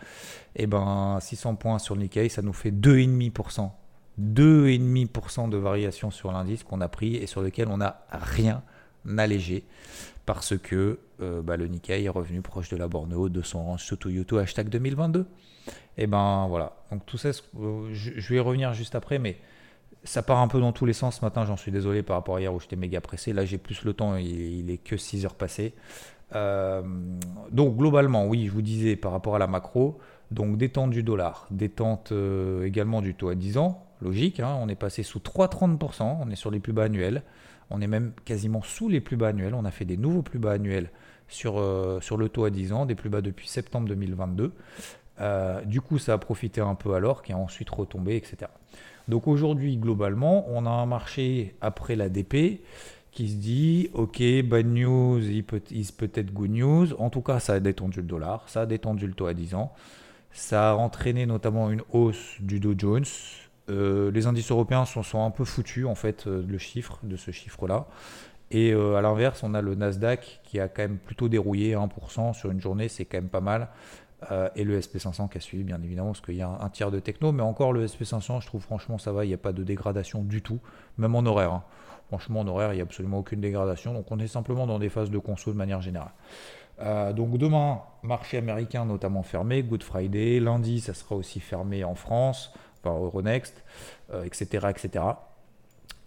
Et 0.56 0.64
eh 0.64 0.66
ben 0.66 1.18
600 1.20 1.56
points 1.56 1.78
sur 1.78 1.94
le 1.94 2.02
Nikkei, 2.02 2.28
ça 2.28 2.42
nous 2.42 2.52
fait 2.52 2.70
2,5%. 2.70 3.70
2,5% 4.20 5.48
de 5.48 5.56
variation 5.56 6.10
sur 6.10 6.32
l'indice 6.32 6.64
qu'on 6.64 6.80
a 6.82 6.88
pris 6.88 7.16
et 7.16 7.26
sur 7.26 7.40
lequel 7.40 7.68
on 7.68 7.78
n'a 7.78 8.04
rien 8.10 8.62
allégé 9.16 9.64
parce 10.26 10.56
que 10.56 10.98
euh, 11.20 11.42
bah, 11.42 11.56
le 11.56 11.66
Nikkei 11.66 12.04
est 12.04 12.08
revenu 12.08 12.42
proche 12.42 12.68
de 12.68 12.76
la 12.76 12.88
borne 12.88 13.12
haute 13.14 13.32
de 13.32 13.42
son 13.42 13.64
range 13.64 13.84
Soto 13.84 14.08
Yuto 14.08 14.38
hashtag 14.38 14.68
2022. 14.68 15.20
Et 15.96 16.04
eh 16.04 16.06
ben 16.06 16.46
voilà, 16.48 16.72
donc 16.90 17.04
tout 17.06 17.18
ça, 17.18 17.28
euh, 17.28 17.88
je, 17.92 18.28
vais 18.28 18.36
y 18.36 18.40
revenir 18.40 18.72
juste 18.74 18.94
après, 18.94 19.18
mais 19.18 19.38
Ça 20.04 20.22
part 20.22 20.40
un 20.40 20.48
peu 20.48 20.60
dans 20.60 20.72
tous 20.72 20.84
les 20.84 20.92
sens 20.92 21.18
ce 21.18 21.24
matin, 21.24 21.44
j'en 21.44 21.56
suis 21.56 21.70
désolé 21.70 22.02
par 22.02 22.16
rapport 22.16 22.36
à 22.36 22.40
hier 22.40 22.52
où 22.52 22.58
j'étais 22.58 22.76
méga 22.76 23.00
pressé. 23.00 23.32
Là, 23.32 23.44
j'ai 23.44 23.58
plus 23.58 23.84
le 23.84 23.92
temps, 23.92 24.16
il, 24.16 24.70
est 24.70 24.78
que 24.78 24.96
6 24.96 25.24
heures 25.24 25.34
passées. 25.34 25.74
Euh, 26.34 26.82
donc, 27.50 27.76
globalement, 27.76 28.26
oui, 28.26 28.46
je 28.46 28.52
vous 28.52 28.62
disais 28.62 28.96
par 28.96 29.12
rapport 29.12 29.36
à 29.36 29.38
la 29.38 29.46
macro, 29.46 29.98
donc 30.30 30.56
détente 30.56 30.90
du 30.90 31.02
dollar, 31.02 31.46
détente 31.50 32.12
euh, 32.12 32.64
également 32.64 33.02
du 33.02 33.14
taux 33.14 33.28
à 33.28 33.34
10 33.34 33.58
ans, 33.58 33.86
logique, 34.00 34.40
hein, 34.40 34.56
on 34.60 34.68
est 34.68 34.74
passé 34.74 35.02
sous 35.02 35.18
3,30%, 35.18 36.18
on 36.20 36.30
est 36.30 36.36
sur 36.36 36.50
les 36.50 36.60
plus 36.60 36.72
bas 36.72 36.84
annuels, 36.84 37.22
on 37.70 37.80
est 37.80 37.86
même 37.86 38.12
quasiment 38.24 38.62
sous 38.62 38.88
les 38.88 39.00
plus 39.00 39.16
bas 39.16 39.28
annuels, 39.28 39.54
on 39.54 39.64
a 39.64 39.70
fait 39.70 39.84
des 39.84 39.96
nouveaux 39.96 40.22
plus 40.22 40.38
bas 40.38 40.52
annuels 40.52 40.90
sur, 41.28 41.58
euh, 41.58 42.00
sur 42.00 42.16
le 42.16 42.28
taux 42.28 42.44
à 42.44 42.50
10 42.50 42.72
ans, 42.72 42.86
des 42.86 42.94
plus 42.94 43.10
bas 43.10 43.20
depuis 43.20 43.48
septembre 43.48 43.88
2022. 43.88 44.52
du 45.66 45.80
coup, 45.80 45.98
ça 45.98 46.14
a 46.14 46.18
profité 46.18 46.60
un 46.60 46.74
peu 46.74 46.94
alors, 46.94 47.22
qui 47.22 47.32
a 47.32 47.36
ensuite 47.36 47.70
retombé, 47.70 48.16
etc. 48.16 48.50
Donc 49.08 49.26
aujourd'hui, 49.28 49.76
globalement, 49.76 50.46
on 50.48 50.66
a 50.66 50.70
un 50.70 50.86
marché 50.86 51.54
après 51.60 51.96
la 51.96 52.08
DP 52.08 52.60
qui 53.10 53.28
se 53.28 53.36
dit 53.36 53.90
ok, 53.92 54.22
bad 54.44 54.66
news 54.66 55.20
is 55.20 55.42
peut-être 55.42 56.32
good 56.32 56.50
news. 56.50 56.94
En 56.98 57.10
tout 57.10 57.20
cas, 57.20 57.40
ça 57.40 57.54
a 57.54 57.60
détendu 57.60 58.00
le 58.00 58.06
dollar, 58.06 58.48
ça 58.48 58.62
a 58.62 58.66
détendu 58.66 59.06
le 59.06 59.12
taux 59.12 59.26
à 59.26 59.34
10 59.34 59.54
ans. 59.54 59.72
Ça 60.32 60.70
a 60.70 60.74
entraîné 60.74 61.26
notamment 61.26 61.70
une 61.70 61.82
hausse 61.92 62.36
du 62.40 62.58
Dow 62.58 62.74
Jones. 62.76 63.04
Euh, 63.70 64.10
les 64.10 64.26
indices 64.26 64.50
européens 64.50 64.84
sont, 64.86 65.24
un 65.24 65.30
peu 65.30 65.44
foutus 65.44 65.86
en 65.86 65.94
fait 65.94 66.26
euh, 66.26 66.58
chiffre 66.58 66.98
de 67.02 67.16
ce 67.16 67.30
chiffre-là. 67.30 67.86
Et 68.50 68.72
euh, 68.72 68.96
à 68.96 69.02
l'inverse, 69.02 69.42
on 69.42 69.54
a 69.54 69.62
le 69.62 69.74
Nasdaq 69.74 70.40
qui 70.44 70.60
a 70.60 70.68
quand 70.68 70.82
même 70.82 70.98
plutôt 70.98 71.28
dérouillé 71.28 71.74
1% 71.74 72.34
sur 72.34 72.50
une 72.50 72.60
journée, 72.60 72.88
c'est 72.88 73.04
quand 73.04 73.18
même 73.18 73.28
pas 73.28 73.40
mal. 73.40 73.68
Euh, 74.30 74.48
et 74.54 74.64
le 74.64 74.78
SP500 74.78 75.28
qui 75.28 75.38
a 75.38 75.40
suivi, 75.40 75.64
bien 75.64 75.80
évidemment, 75.82 76.08
parce 76.08 76.20
qu'il 76.20 76.36
y 76.36 76.42
a 76.42 76.48
un, 76.48 76.68
tiers 76.68 76.90
de 76.90 77.00
techno. 77.00 77.32
Mais 77.32 77.42
encore, 77.42 77.72
le 77.72 77.86
SP500, 77.86 78.40
je 78.40 78.46
trouve 78.46 78.62
franchement, 78.62 78.98
ça 78.98 79.12
va, 79.12 79.24
il 79.24 79.28
n'y 79.28 79.34
a 79.34 79.38
pas 79.38 79.52
de 79.52 79.64
dégradation 79.64 80.22
du 80.22 80.42
tout, 80.42 80.60
même 80.98 81.14
en 81.14 81.24
horaire. 81.26 81.52
Hein. 81.52 81.64
Franchement, 82.08 82.40
en 82.40 82.48
horaire, 82.48 82.72
il 82.72 82.76
n'y 82.76 82.82
a 82.82 82.84
absolument 82.84 83.18
aucune 83.18 83.40
dégradation. 83.40 83.94
Donc, 83.94 84.10
on 84.10 84.18
est 84.18 84.26
simplement 84.26 84.66
dans 84.66 84.78
des 84.78 84.88
phases 84.88 85.10
de 85.10 85.18
conso 85.18 85.52
de 85.52 85.56
manière 85.56 85.80
générale. 85.80 86.12
Euh, 86.80 87.12
donc, 87.12 87.36
demain, 87.38 87.80
marché 88.02 88.38
américain 88.38 88.84
notamment 88.84 89.22
fermé, 89.22 89.62
Good 89.62 89.82
Friday. 89.82 90.40
Lundi, 90.40 90.80
ça 90.80 90.94
sera 90.94 91.16
aussi 91.16 91.40
fermé 91.40 91.84
en 91.84 91.94
France, 91.94 92.52
par 92.82 92.96
Euronext, 92.96 93.64
etc. 94.24 94.68
etc. 94.68 95.04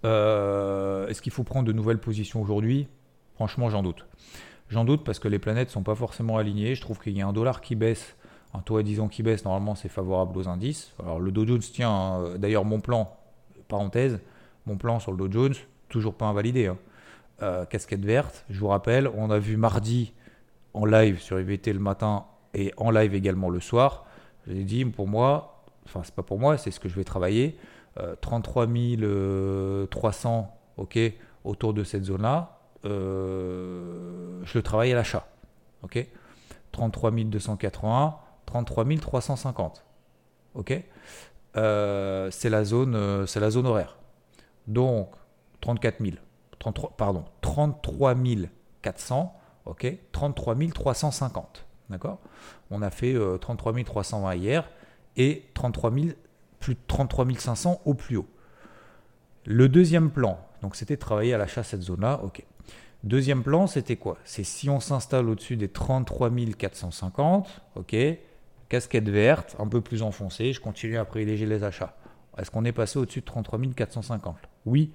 Est-ce 0.03 1.21
qu'il 1.21 1.31
faut 1.31 1.43
prendre 1.43 1.65
de 1.65 1.73
nouvelles 1.73 1.99
positions 1.99 2.41
aujourd'hui? 2.41 2.87
Franchement, 3.35 3.69
j'en 3.69 3.81
doute. 3.81 4.05
J'en 4.69 4.83
doute 4.83 5.03
parce 5.03 5.19
que 5.19 5.27
les 5.27 5.39
planètes 5.39 5.69
ne 5.69 5.73
sont 5.73 5.83
pas 5.83 5.95
forcément 5.95 6.37
alignées. 6.37 6.75
Je 6.75 6.81
trouve 6.81 6.99
qu'il 6.99 7.15
y 7.17 7.21
a 7.21 7.27
un 7.27 7.33
dollar 7.33 7.61
qui 7.61 7.75
baisse, 7.75 8.15
un 8.53 8.59
taux 8.59 8.77
à 8.77 8.83
10 8.83 8.99
ans 8.99 9.07
qui 9.07 9.21
baisse, 9.21 9.45
normalement 9.45 9.75
c'est 9.75 9.89
favorable 9.89 10.37
aux 10.37 10.47
indices. 10.47 10.93
Alors 10.99 11.19
le 11.19 11.31
Dow 11.31 11.45
Jones 11.45 11.59
tient, 11.59 11.91
hein, 11.91 12.37
d'ailleurs 12.37 12.65
mon 12.65 12.79
plan, 12.79 13.15
parenthèse, 13.67 14.19
mon 14.65 14.77
plan 14.77 14.99
sur 14.99 15.11
le 15.11 15.17
Dow 15.17 15.31
Jones, 15.31 15.55
toujours 15.89 16.15
pas 16.15 16.25
invalidé. 16.25 16.67
Hein. 16.67 16.77
Euh, 17.43 17.65
casquette 17.65 18.03
verte, 18.03 18.45
je 18.49 18.59
vous 18.59 18.67
rappelle, 18.67 19.09
on 19.15 19.29
a 19.29 19.39
vu 19.39 19.57
mardi 19.57 20.13
en 20.73 20.85
live 20.85 21.19
sur 21.19 21.39
IVT 21.39 21.73
le 21.73 21.79
matin 21.79 22.25
et 22.53 22.73
en 22.77 22.89
live 22.91 23.13
également 23.13 23.49
le 23.49 23.59
soir. 23.59 24.05
J'ai 24.47 24.63
dit 24.63 24.85
pour 24.85 25.07
moi, 25.07 25.63
enfin 25.85 26.01
c'est 26.03 26.15
pas 26.15 26.23
pour 26.23 26.39
moi, 26.39 26.57
c'est 26.57 26.71
ce 26.71 26.79
que 26.79 26.89
je 26.89 26.95
vais 26.95 27.03
travailler. 27.03 27.57
33 28.21 28.67
euh, 28.67 29.85
300, 29.87 30.57
ok, 30.77 30.99
autour 31.43 31.73
de 31.73 31.83
cette 31.83 32.05
zone-là. 32.05 32.54
Euh, 32.85 34.41
je 34.43 34.57
le 34.57 34.63
travaille 34.63 34.91
à 34.91 34.95
l'achat. 34.95 35.27
Ok? 35.83 36.05
33 36.71 37.11
281, 37.11 38.15
33 38.45 38.85
350. 39.01 39.85
Ok? 40.53 40.83
Euh, 41.55 42.29
C'est 42.31 42.49
la, 42.49 42.63
zone, 42.63 42.95
euh, 42.95 43.25
la 43.35 43.49
zone 43.49 43.67
horaire. 43.67 43.97
Donc, 44.67 45.11
34 45.61 46.03
000. 46.03 46.17
33, 46.59 46.93
pardon, 46.97 47.25
33 47.41 48.15
400. 48.81 49.35
Ok? 49.65 49.97
33 50.11 50.55
350. 50.73 51.65
D'accord? 51.89 52.19
On 52.71 52.81
a 52.81 52.89
fait 52.89 53.15
33 53.41 53.73
320 53.83 54.35
hier 54.35 54.69
et 55.17 55.45
33 55.53 55.91
plus 56.59 56.73
de 56.73 56.79
33 56.87 57.25
500 57.37 57.81
au 57.85 57.93
plus 57.93 58.17
haut. 58.17 58.27
Le 59.45 59.69
deuxième 59.69 60.09
plan, 60.09 60.39
donc 60.63 60.75
c'était 60.75 60.97
travailler 60.97 61.35
à 61.35 61.37
l'achat 61.37 61.61
cette 61.61 61.83
zone-là, 61.83 62.19
ok. 62.23 62.43
Deuxième 63.05 63.43
plan, 63.43 63.67
c'était 63.67 63.97
quoi? 63.97 64.17
C'est 64.23 64.43
si 64.43 64.67
on 64.67 64.79
s'installe 64.79 65.29
au-dessus 65.29 65.57
des 65.57 65.67
33 65.67 66.31
450, 66.57 67.61
ok, 67.75 67.95
casquette 68.67 69.09
verte, 69.09 69.55
un 69.59 69.67
peu 69.67 69.79
plus 69.79 70.01
enfoncée, 70.01 70.53
je 70.53 70.59
continue 70.59 70.97
à 70.97 71.05
privilégier 71.05 71.45
les 71.45 71.63
achats. 71.63 71.95
Est-ce 72.39 72.49
qu'on 72.49 72.65
est 72.65 72.71
passé 72.71 72.97
au-dessus 72.97 73.19
de 73.19 73.25
33 73.25 73.59
450 73.75 74.37
Oui, 74.65 74.91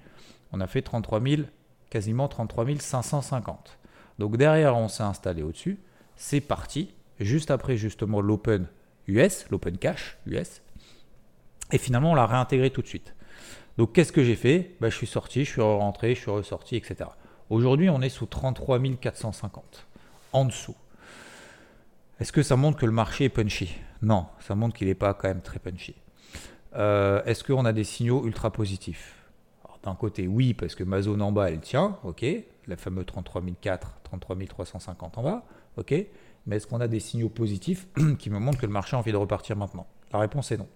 on 0.50 0.60
a 0.60 0.66
fait 0.66 0.82
33 0.82 1.20
000, 1.20 1.42
quasiment 1.88 2.26
33 2.26 2.66
550. 2.80 3.78
Donc 4.18 4.36
derrière, 4.36 4.76
on 4.76 4.88
s'est 4.88 5.04
installé 5.04 5.44
au-dessus, 5.44 5.78
c'est 6.16 6.40
parti, 6.40 6.92
juste 7.20 7.52
après 7.52 7.76
justement 7.76 8.20
l'Open 8.20 8.66
US, 9.06 9.48
l'Open 9.52 9.78
Cash 9.78 10.18
US, 10.26 10.62
et 11.70 11.78
finalement 11.78 12.10
on 12.10 12.14
l'a 12.16 12.26
réintégré 12.26 12.70
tout 12.70 12.82
de 12.82 12.88
suite. 12.88 13.14
Donc 13.78 13.92
qu'est-ce 13.92 14.10
que 14.10 14.24
j'ai 14.24 14.34
fait? 14.34 14.74
Bah, 14.80 14.90
Je 14.90 14.96
suis 14.96 15.06
sorti, 15.06 15.44
je 15.44 15.50
suis 15.52 15.62
rentré, 15.62 16.16
je 16.16 16.22
suis 16.22 16.30
ressorti, 16.32 16.74
etc. 16.74 17.08
Aujourd'hui, 17.50 17.90
on 17.90 18.00
est 18.00 18.10
sous 18.10 18.26
33 18.26 18.78
450, 19.00 19.86
en 20.32 20.44
dessous. 20.44 20.76
Est-ce 22.20 22.30
que 22.30 22.44
ça 22.44 22.54
montre 22.54 22.78
que 22.78 22.86
le 22.86 22.92
marché 22.92 23.24
est 23.24 23.28
punchy? 23.28 23.74
Non, 24.02 24.26
ça 24.38 24.54
montre 24.54 24.76
qu'il 24.76 24.86
n'est 24.86 24.94
pas 24.94 25.14
quand 25.14 25.26
même 25.26 25.42
très 25.42 25.58
punchy. 25.58 25.96
Euh, 26.76 27.20
est-ce 27.24 27.42
qu'on 27.42 27.64
a 27.64 27.72
des 27.72 27.82
signaux 27.82 28.24
ultra 28.24 28.52
positifs? 28.52 29.16
D'un 29.82 29.96
côté, 29.96 30.28
oui, 30.28 30.54
parce 30.54 30.76
que 30.76 30.84
ma 30.84 31.02
zone 31.02 31.22
en 31.22 31.32
bas, 31.32 31.50
elle 31.50 31.58
tient, 31.58 31.98
ok, 32.04 32.24
la 32.68 32.76
fameuse 32.76 33.06
33 33.06 33.42
400, 33.60 33.90
33 34.04 34.36
350 34.46 35.18
en 35.18 35.22
bas, 35.24 35.44
ok, 35.76 35.92
mais 36.46 36.56
est-ce 36.56 36.68
qu'on 36.68 36.80
a 36.80 36.86
des 36.86 37.00
signaux 37.00 37.30
positifs 37.30 37.88
qui 38.20 38.30
me 38.30 38.38
montrent 38.38 38.60
que 38.60 38.66
le 38.66 38.72
marché 38.72 38.94
a 38.94 39.00
envie 39.00 39.10
de 39.10 39.16
repartir 39.16 39.56
maintenant? 39.56 39.88
La 40.12 40.20
réponse 40.20 40.52
est 40.52 40.56
non. 40.56 40.68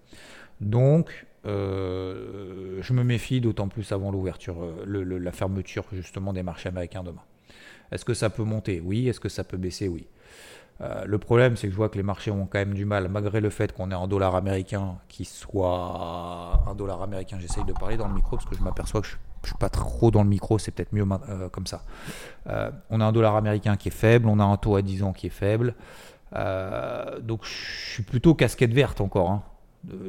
Donc, 0.61 1.25
euh, 1.45 2.79
je 2.81 2.93
me 2.93 3.03
méfie 3.03 3.41
d'autant 3.41 3.67
plus 3.67 3.91
avant 3.91 4.11
l'ouverture, 4.11 4.63
euh, 4.63 5.19
la 5.19 5.31
fermeture 5.31 5.85
justement 5.93 6.33
des 6.33 6.43
marchés 6.43 6.69
américains 6.69 7.03
demain. 7.03 7.21
Est-ce 7.91 8.05
que 8.05 8.13
ça 8.13 8.29
peut 8.29 8.43
monter? 8.43 8.81
Oui. 8.83 9.07
Est-ce 9.07 9.19
que 9.19 9.29
ça 9.29 9.43
peut 9.43 9.57
baisser? 9.57 9.87
Oui. 9.87 10.07
Euh, 10.81 11.05
le 11.05 11.17
problème, 11.19 11.55
c'est 11.55 11.67
que 11.67 11.71
je 11.71 11.77
vois 11.77 11.87
que 11.87 11.97
les 11.97 12.03
marchés 12.03 12.31
ont 12.31 12.47
quand 12.47 12.59
même 12.59 12.73
du 12.73 12.83
mal, 12.83 13.07
malgré 13.07 13.39
le 13.39 13.49
fait 13.49 13.71
qu'on 13.71 13.91
ait 13.91 13.95
un 13.95 14.07
dollar 14.07 14.35
américain 14.35 14.97
qui 15.07 15.23
soit 15.23 16.61
un 16.67 16.75
dollar 16.75 17.01
américain. 17.01 17.37
J'essaye 17.39 17.63
de 17.63 17.73
parler 17.73 17.95
dans 17.95 18.07
le 18.07 18.13
micro 18.13 18.35
parce 18.35 18.49
que 18.49 18.55
je 18.55 18.61
m'aperçois 18.61 19.01
que 19.01 19.07
je 19.07 19.15
ne 19.43 19.47
suis 19.47 19.57
pas 19.57 19.69
trop 19.69 20.11
dans 20.11 20.23
le 20.23 20.29
micro, 20.29 20.57
c'est 20.57 20.71
peut-être 20.71 20.91
mieux 20.91 21.05
comme 21.51 21.67
ça. 21.67 21.83
on 22.89 22.99
a 22.99 23.05
un 23.05 23.11
dollar 23.13 23.35
américain 23.37 23.77
qui 23.77 23.87
est 23.87 23.91
faible, 23.91 24.27
on 24.27 24.39
a 24.39 24.43
un 24.43 24.57
taux 24.57 24.75
à 24.75 24.81
10 24.81 25.03
ans 25.03 25.13
qui 25.13 25.27
est 25.27 25.29
faible. 25.29 25.75
donc 27.21 27.45
je 27.45 27.93
suis 27.93 28.03
plutôt 28.03 28.33
casquette 28.33 28.73
verte 28.73 28.99
encore. 28.99 29.29
Hein 29.29 29.43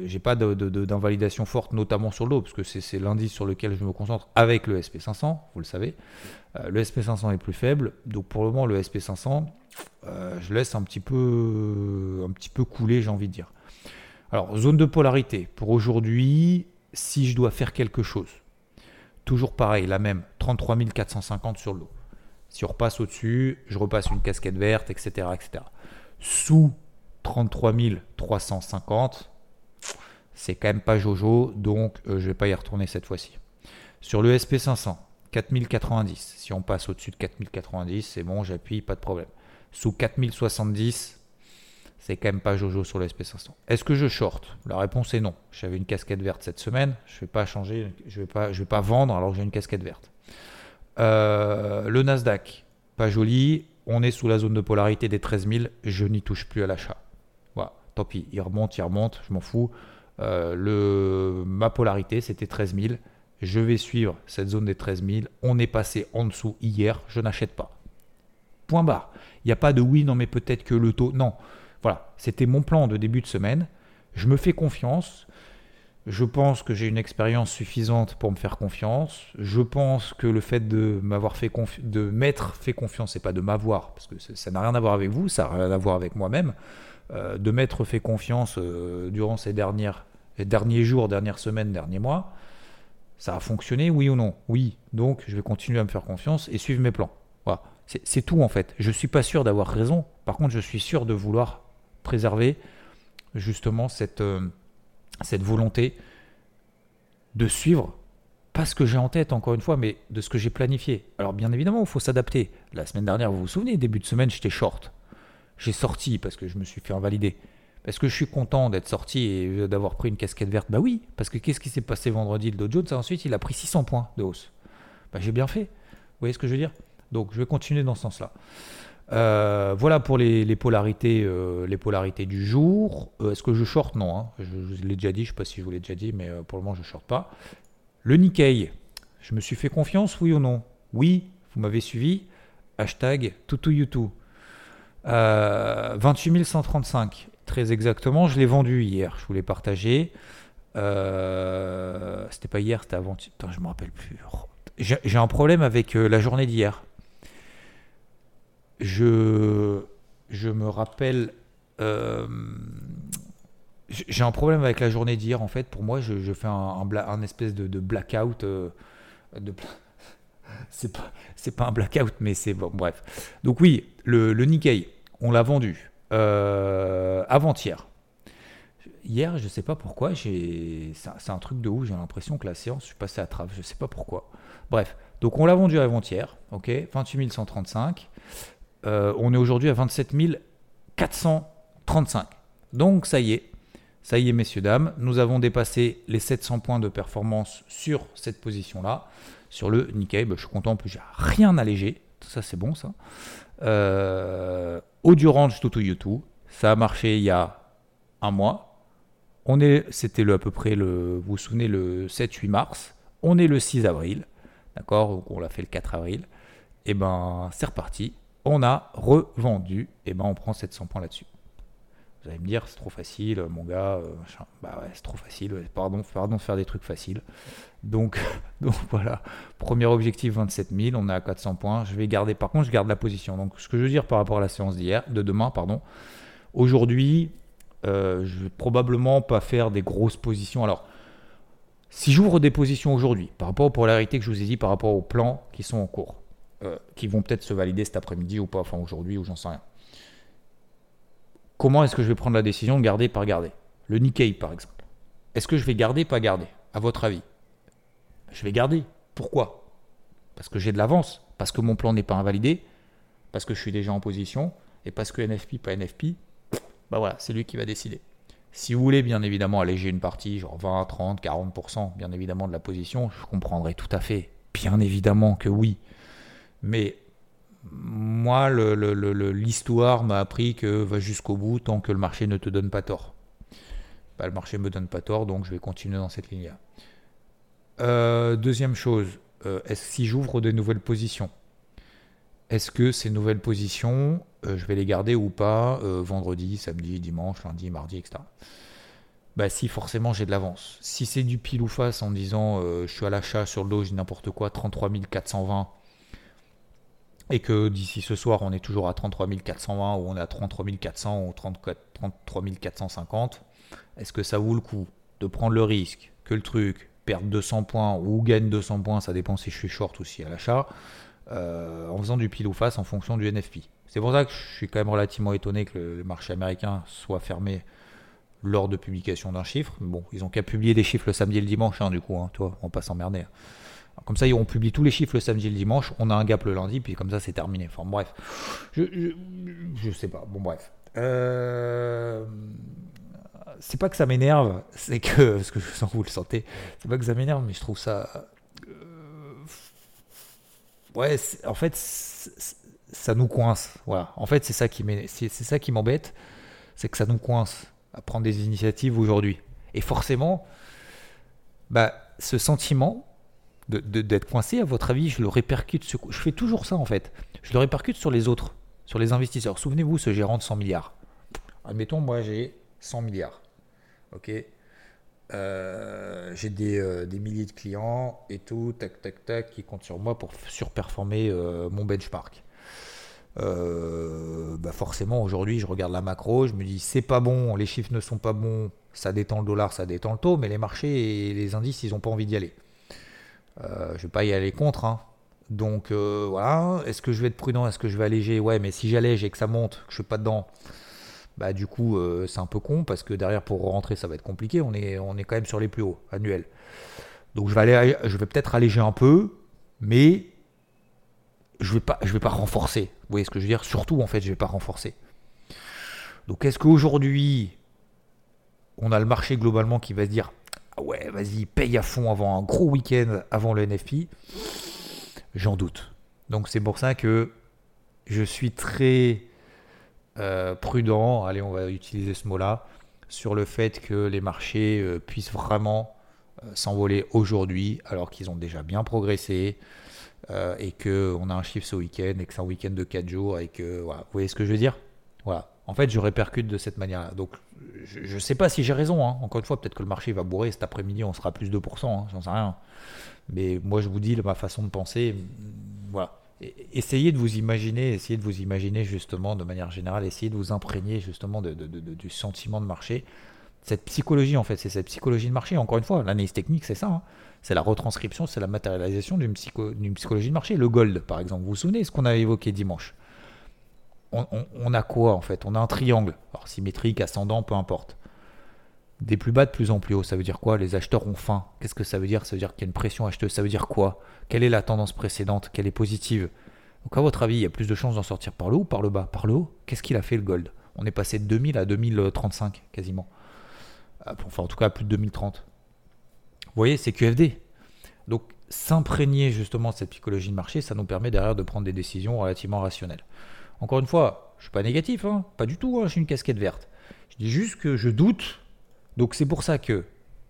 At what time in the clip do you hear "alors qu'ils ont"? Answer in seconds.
437.85-438.35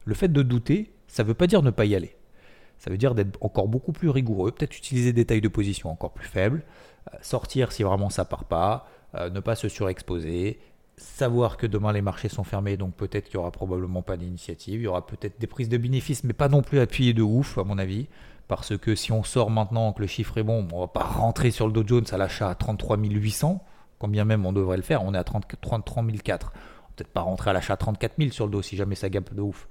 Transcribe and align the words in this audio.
le 0.06 0.14
fait 0.14 0.32
de 0.32 0.42
douter, 0.42 0.92
ça 1.08 1.24
ne 1.24 1.28
veut 1.28 1.34
pas 1.34 1.48
dire 1.48 1.62
ne 1.62 1.72
pas 1.72 1.86
y 1.86 1.96
aller. 1.96 2.16
Ça 2.78 2.90
veut 2.90 2.98
dire 2.98 3.16
d'être 3.16 3.38
encore 3.42 3.68
beaucoup 3.68 3.92
plus 3.92 4.10
rigoureux, 4.10 4.52
peut-être 4.52 4.78
utiliser 4.78 5.14
des 5.14 5.26
tailles 5.26 5.42
de 5.42 5.48
position 5.48 5.90
encore 5.90 6.12
plus 6.12 6.28
faibles, 6.28 6.64
euh, 7.14 7.18
sortir 7.22 7.72
si 7.72 7.84
vraiment 7.84 8.10
ça 8.10 8.24
part 8.24 8.46
pas, 8.46 8.88
euh, 9.16 9.30
ne 9.30 9.40
pas 9.40 9.56
se 9.56 9.68
surexposer, 9.68 10.60
savoir 10.98 11.58
que 11.58 11.68
demain 11.68 11.92
les 11.92 12.02
marchés 12.02 12.30
sont 12.30 12.44
fermés, 12.44 12.78
donc 12.78 12.94
peut-être 12.96 13.26
qu'il 13.26 13.36
y 13.36 13.38
aura 13.38 13.52
probablement 13.52 14.02
pas 14.02 14.18
d'initiative, 14.18 14.82
il 14.82 14.84
y 14.84 14.88
aura 14.88 15.06
peut-être 15.06 15.40
des 15.40 15.48
prises 15.48 15.70
de 15.70 15.78
bénéfices, 15.78 16.24
mais 16.24 16.34
pas 16.34 16.50
non 16.50 16.62
plus 16.62 16.80
appuyées 16.80 17.14
de 17.14 17.22
ouf 17.22 17.58
à 17.58 17.64
mon 17.64 17.78
avis. 17.78 18.08
Parce 18.48 18.78
que 18.78 18.96
si 18.96 19.12
on 19.12 19.24
sort 19.24 19.50
maintenant 19.50 19.92
que 19.94 20.02
le 20.02 20.08
chiffre 20.08 20.38
est 20.38 20.44
bon, 20.44 20.68
on 20.72 20.80
va 20.80 20.88
pas 20.88 21.04
rentrer 21.04 21.52
sur 21.52 21.68
le 21.68 21.74
Dow 21.74 21.84
Jones 21.86 22.06
à 22.12 22.18
l'achat 22.18 22.50
à 22.50 22.56
33 22.56 22.98
800, 22.98 23.64
combien 24.00 24.26
même 24.26 24.46
on 24.46 24.54
devrait 24.54 24.78
le 24.78 24.84
faire, 24.84 25.04
on 25.04 25.14
est 25.14 25.18
à 25.18 25.24
33 25.24 25.82
004. 26.24 26.54
Peut-être 26.96 27.12
pas 27.12 27.22
rentrer 27.22 27.50
à 27.50 27.54
l'achat 27.54 27.74
à 27.74 27.78
34 27.78 28.14
000 28.18 28.32
sur 28.32 28.46
le 28.46 28.52
dos 28.52 28.62
si 28.62 28.76
jamais 28.76 28.96
ça 28.96 29.10
gape 29.10 29.34
de 29.34 29.42
ouf. 29.42 29.68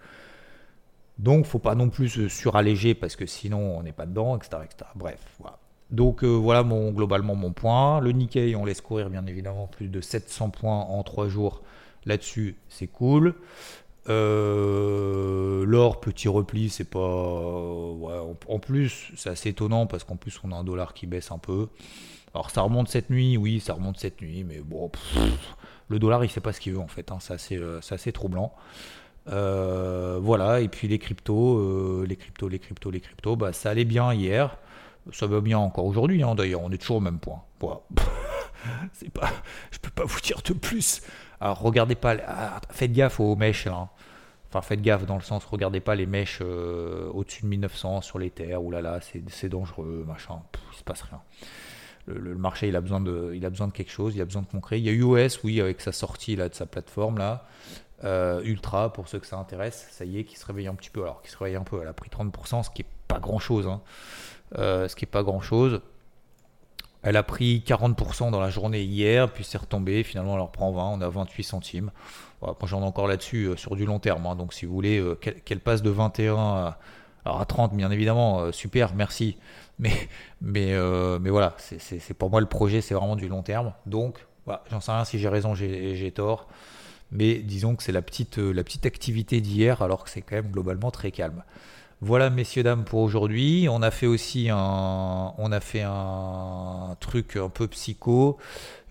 Donc 1.18 1.46
faut 1.46 1.58
pas 1.58 1.74
non 1.74 1.88
plus 1.88 2.10
se 2.10 2.28
suralléger 2.28 2.94
parce 2.94 3.16
que 3.16 3.26
sinon 3.26 3.78
on 3.78 3.82
n'est 3.82 3.92
pas 3.92 4.06
dedans, 4.06 4.36
etc. 4.36 4.58
Bref, 4.94 5.18
voilà. 5.40 5.58
Donc 5.90 6.22
euh, 6.24 6.28
voilà 6.28 6.62
mon, 6.62 6.92
globalement 6.92 7.34
mon 7.34 7.52
point. 7.52 8.00
Le 8.00 8.12
Nikkei, 8.12 8.54
on 8.54 8.64
laisse 8.64 8.80
courir 8.80 9.08
bien 9.08 9.24
évidemment 9.26 9.66
plus 9.66 9.88
de 9.88 10.00
700 10.00 10.50
points 10.50 10.80
en 10.80 11.02
3 11.02 11.28
jours. 11.28 11.62
Là-dessus, 12.04 12.56
c'est 12.68 12.86
cool. 12.86 13.34
Euh, 14.08 15.64
l'or, 15.66 16.00
petit 16.00 16.28
repli, 16.28 16.68
c'est 16.68 16.88
pas. 16.88 17.00
en 17.00 18.58
plus, 18.60 19.12
c'est 19.16 19.30
assez 19.30 19.50
étonnant 19.50 19.86
parce 19.86 20.04
qu'en 20.04 20.16
plus, 20.16 20.38
on 20.44 20.52
a 20.52 20.56
un 20.56 20.64
dollar 20.64 20.94
qui 20.94 21.06
baisse 21.06 21.30
un 21.32 21.38
peu. 21.38 21.68
Alors, 22.34 22.50
ça 22.50 22.62
remonte 22.62 22.88
cette 22.88 23.10
nuit, 23.10 23.36
oui, 23.36 23.60
ça 23.60 23.74
remonte 23.74 23.98
cette 23.98 24.20
nuit, 24.20 24.44
mais 24.44 24.60
bon, 24.60 24.90
le 25.88 25.98
dollar, 25.98 26.24
il 26.24 26.30
sait 26.30 26.40
pas 26.40 26.52
ce 26.52 26.60
qu'il 26.60 26.74
veut 26.74 26.80
en 26.80 26.88
fait. 26.88 27.10
Hein, 27.10 27.18
c'est 27.20 27.34
assez, 27.34 27.56
euh, 27.56 27.80
assez, 27.90 28.12
troublant. 28.12 28.52
Euh, 29.28 30.18
voilà, 30.20 30.60
et 30.60 30.68
puis 30.68 30.86
les 30.86 30.98
cryptos, 30.98 32.04
les 32.04 32.16
cryptos, 32.16 32.48
les 32.48 32.58
cryptos, 32.58 32.90
les 32.90 33.00
cryptos, 33.00 33.36
bah, 33.36 33.52
ça 33.52 33.70
allait 33.70 33.84
bien 33.84 34.12
hier. 34.12 34.58
Ça 35.12 35.26
va 35.28 35.40
bien 35.40 35.58
encore 35.58 35.84
aujourd'hui, 35.84 36.22
hein, 36.24 36.34
d'ailleurs, 36.34 36.62
on 36.62 36.70
est 36.70 36.78
toujours 36.78 36.96
au 36.96 37.00
même 37.00 37.20
point. 37.20 37.40
Voilà. 37.60 37.80
c'est 38.92 39.10
pas, 39.10 39.30
je 39.70 39.78
peux 39.78 39.90
pas 39.90 40.04
vous 40.04 40.20
dire 40.20 40.42
de 40.44 40.52
plus. 40.52 41.00
Alors 41.40 41.60
regardez 41.60 41.94
pas, 41.94 42.16
ah, 42.26 42.60
faites 42.70 42.92
gaffe 42.92 43.20
aux 43.20 43.36
mèches 43.36 43.66
là. 43.66 43.88
Enfin 44.48 44.62
faites 44.62 44.80
gaffe 44.80 45.06
dans 45.06 45.16
le 45.16 45.22
sens, 45.22 45.44
regardez 45.44 45.80
pas 45.80 45.94
les 45.94 46.06
mèches 46.06 46.38
euh, 46.42 47.10
au-dessus 47.12 47.42
de 47.42 47.48
1900 47.48 48.00
sur 48.00 48.18
les 48.18 48.30
terres. 48.30 48.62
Ouh 48.62 48.70
là 48.70 48.80
là, 48.80 49.00
c'est 49.28 49.48
dangereux, 49.48 50.04
machin. 50.06 50.40
il 50.72 50.78
se 50.78 50.84
passe 50.84 51.02
rien. 51.02 51.20
Le, 52.06 52.36
marché 52.36 52.68
il 52.68 52.76
a 52.76 52.80
besoin 52.80 53.00
de, 53.00 53.32
il 53.34 53.44
a 53.44 53.50
besoin 53.50 53.66
de 53.66 53.72
quelque 53.72 53.90
chose, 53.90 54.14
il 54.14 54.20
a 54.20 54.24
besoin 54.24 54.42
de 54.42 54.46
concret. 54.46 54.78
Il 54.78 54.84
y 54.84 54.88
a 54.88 54.92
US, 54.92 55.42
oui, 55.42 55.60
avec 55.60 55.80
sa 55.80 55.92
sortie 55.92 56.36
là 56.36 56.48
de 56.48 56.54
sa 56.54 56.66
plateforme 56.66 57.18
là. 57.18 57.44
Euh, 58.04 58.42
Ultra, 58.42 58.92
pour 58.92 59.08
ceux 59.08 59.18
que 59.18 59.26
ça 59.26 59.38
intéresse, 59.38 59.88
ça 59.90 60.04
y 60.04 60.18
est, 60.18 60.24
qui 60.24 60.36
se 60.36 60.44
réveille 60.46 60.66
un 60.66 60.74
petit 60.74 60.90
peu. 60.90 61.02
Alors, 61.02 61.22
qui 61.22 61.30
se 61.30 61.38
réveille 61.38 61.56
un 61.56 61.64
peu, 61.64 61.80
elle 61.80 61.88
a 61.88 61.94
pris 61.94 62.10
30%, 62.10 62.62
ce 62.62 62.70
qui 62.70 62.82
est 62.82 62.86
pas 63.08 63.18
grand 63.18 63.38
chose. 63.38 63.66
Hein. 63.66 63.80
Euh, 64.58 64.86
ce 64.88 64.94
qui 64.94 65.04
est 65.04 65.08
pas 65.08 65.22
grand 65.22 65.40
chose. 65.40 65.80
Elle 67.06 67.16
a 67.16 67.22
pris 67.22 67.62
40% 67.64 68.32
dans 68.32 68.40
la 68.40 68.50
journée 68.50 68.82
hier, 68.82 69.32
puis 69.32 69.44
c'est 69.44 69.58
retombé. 69.58 70.02
Finalement, 70.02 70.34
elle 70.34 70.40
en 70.40 70.46
reprend 70.46 70.72
20. 70.72 70.82
On 70.88 71.00
a 71.00 71.08
28 71.08 71.44
centimes. 71.44 71.92
moi, 72.42 72.56
j'en 72.64 72.80
ai 72.80 72.84
encore 72.84 73.06
là-dessus 73.06 73.44
euh, 73.44 73.56
sur 73.56 73.76
du 73.76 73.86
long 73.86 74.00
terme. 74.00 74.26
Hein. 74.26 74.34
donc, 74.34 74.52
si 74.52 74.66
vous 74.66 74.74
voulez 74.74 74.98
euh, 74.98 75.14
qu'elle 75.14 75.60
passe 75.60 75.82
de 75.82 75.90
21 75.90 76.34
à, 76.36 76.78
alors 77.24 77.40
à 77.40 77.44
30, 77.44 77.76
bien 77.76 77.92
évidemment, 77.92 78.40
euh, 78.40 78.50
super, 78.50 78.92
merci. 78.96 79.36
Mais, 79.78 80.74
voilà, 81.20 81.54
c'est 81.58 82.14
pour 82.14 82.28
moi 82.28 82.40
le 82.40 82.48
projet, 82.48 82.80
c'est 82.80 82.94
vraiment 82.94 83.14
du 83.14 83.28
long 83.28 83.44
terme. 83.44 83.72
Donc, 83.86 84.26
j'en 84.68 84.80
sais 84.80 84.90
rien 84.90 85.04
si 85.04 85.20
j'ai 85.20 85.28
raison, 85.28 85.54
j'ai 85.54 86.10
tort. 86.10 86.48
Mais 87.12 87.36
disons 87.36 87.76
que 87.76 87.84
c'est 87.84 87.92
la 87.92 88.02
petite, 88.02 88.38
la 88.38 88.64
petite 88.64 88.84
activité 88.84 89.40
d'hier, 89.40 89.80
alors 89.80 90.02
que 90.02 90.10
c'est 90.10 90.22
quand 90.22 90.34
même 90.34 90.50
globalement 90.50 90.90
très 90.90 91.12
calme. 91.12 91.44
Voilà, 92.02 92.28
messieurs, 92.28 92.62
dames, 92.62 92.84
pour 92.84 93.00
aujourd'hui. 93.00 93.68
On 93.70 93.80
a 93.80 93.90
fait 93.90 94.06
aussi 94.06 94.50
un, 94.50 95.32
on 95.38 95.50
a 95.50 95.60
fait 95.60 95.82
un 95.82 96.94
truc 97.00 97.36
un 97.36 97.48
peu 97.48 97.66
psycho. 97.68 98.36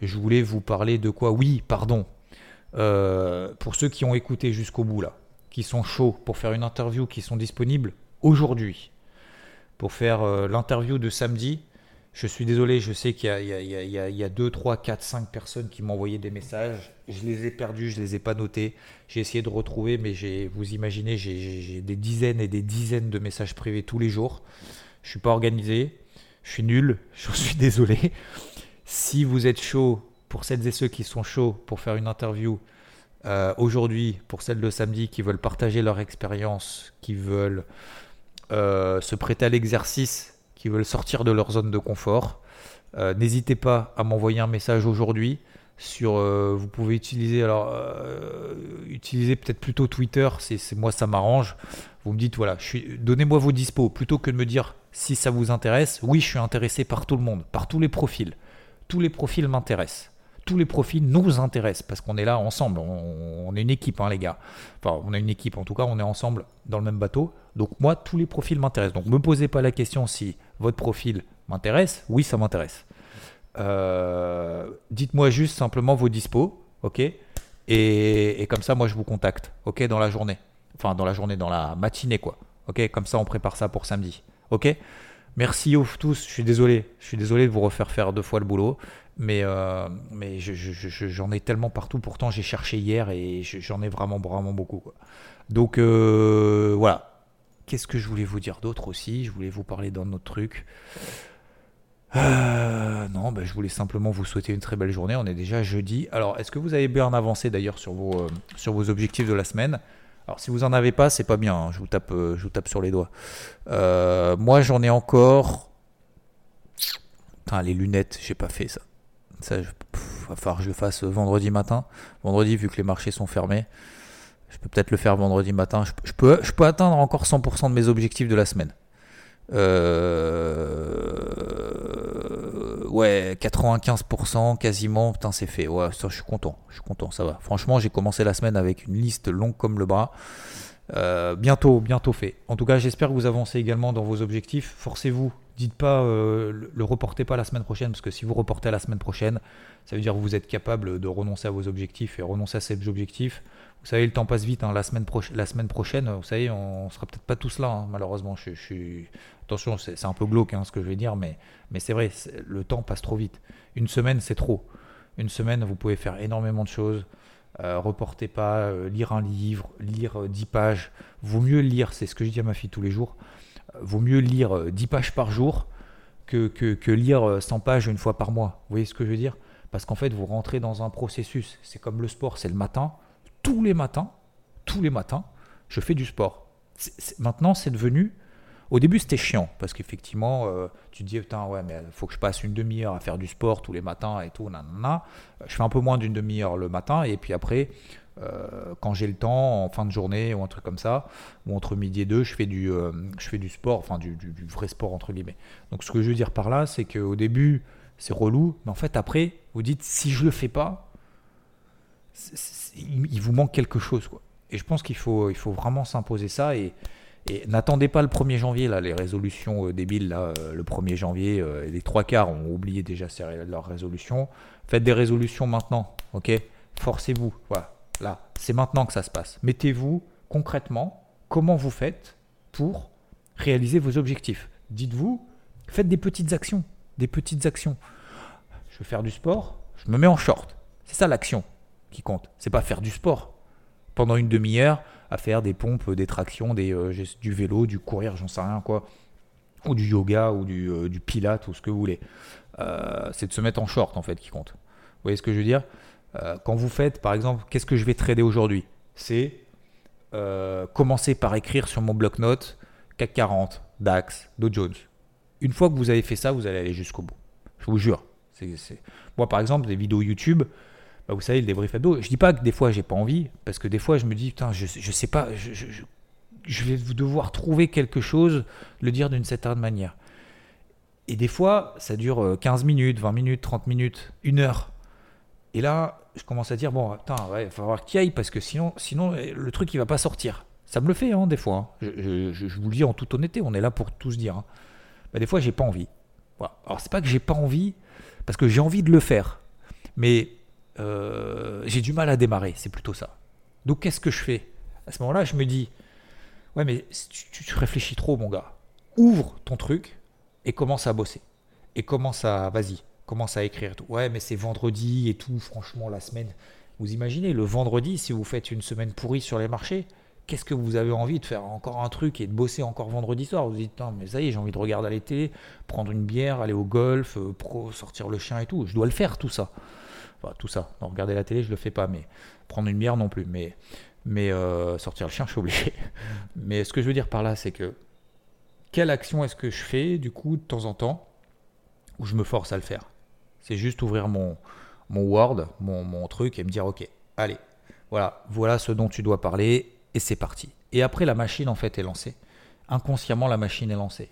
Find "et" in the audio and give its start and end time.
22.39-22.47, 30.65-30.71, 77.67-78.47, 93.09-93.43, 152.19-152.21, 194.21-194.31, 197.03-197.17, 202.01-202.05, 214.49-214.57, 216.55-216.73, 217.29-217.43, 281.07-281.15, 285.53-285.61, 310.45-310.53, 311.75-311.83, 315.09-315.15, 322.21-322.27, 328.39-328.45, 346.39-346.43, 349.95-349.99, 350.73-350.83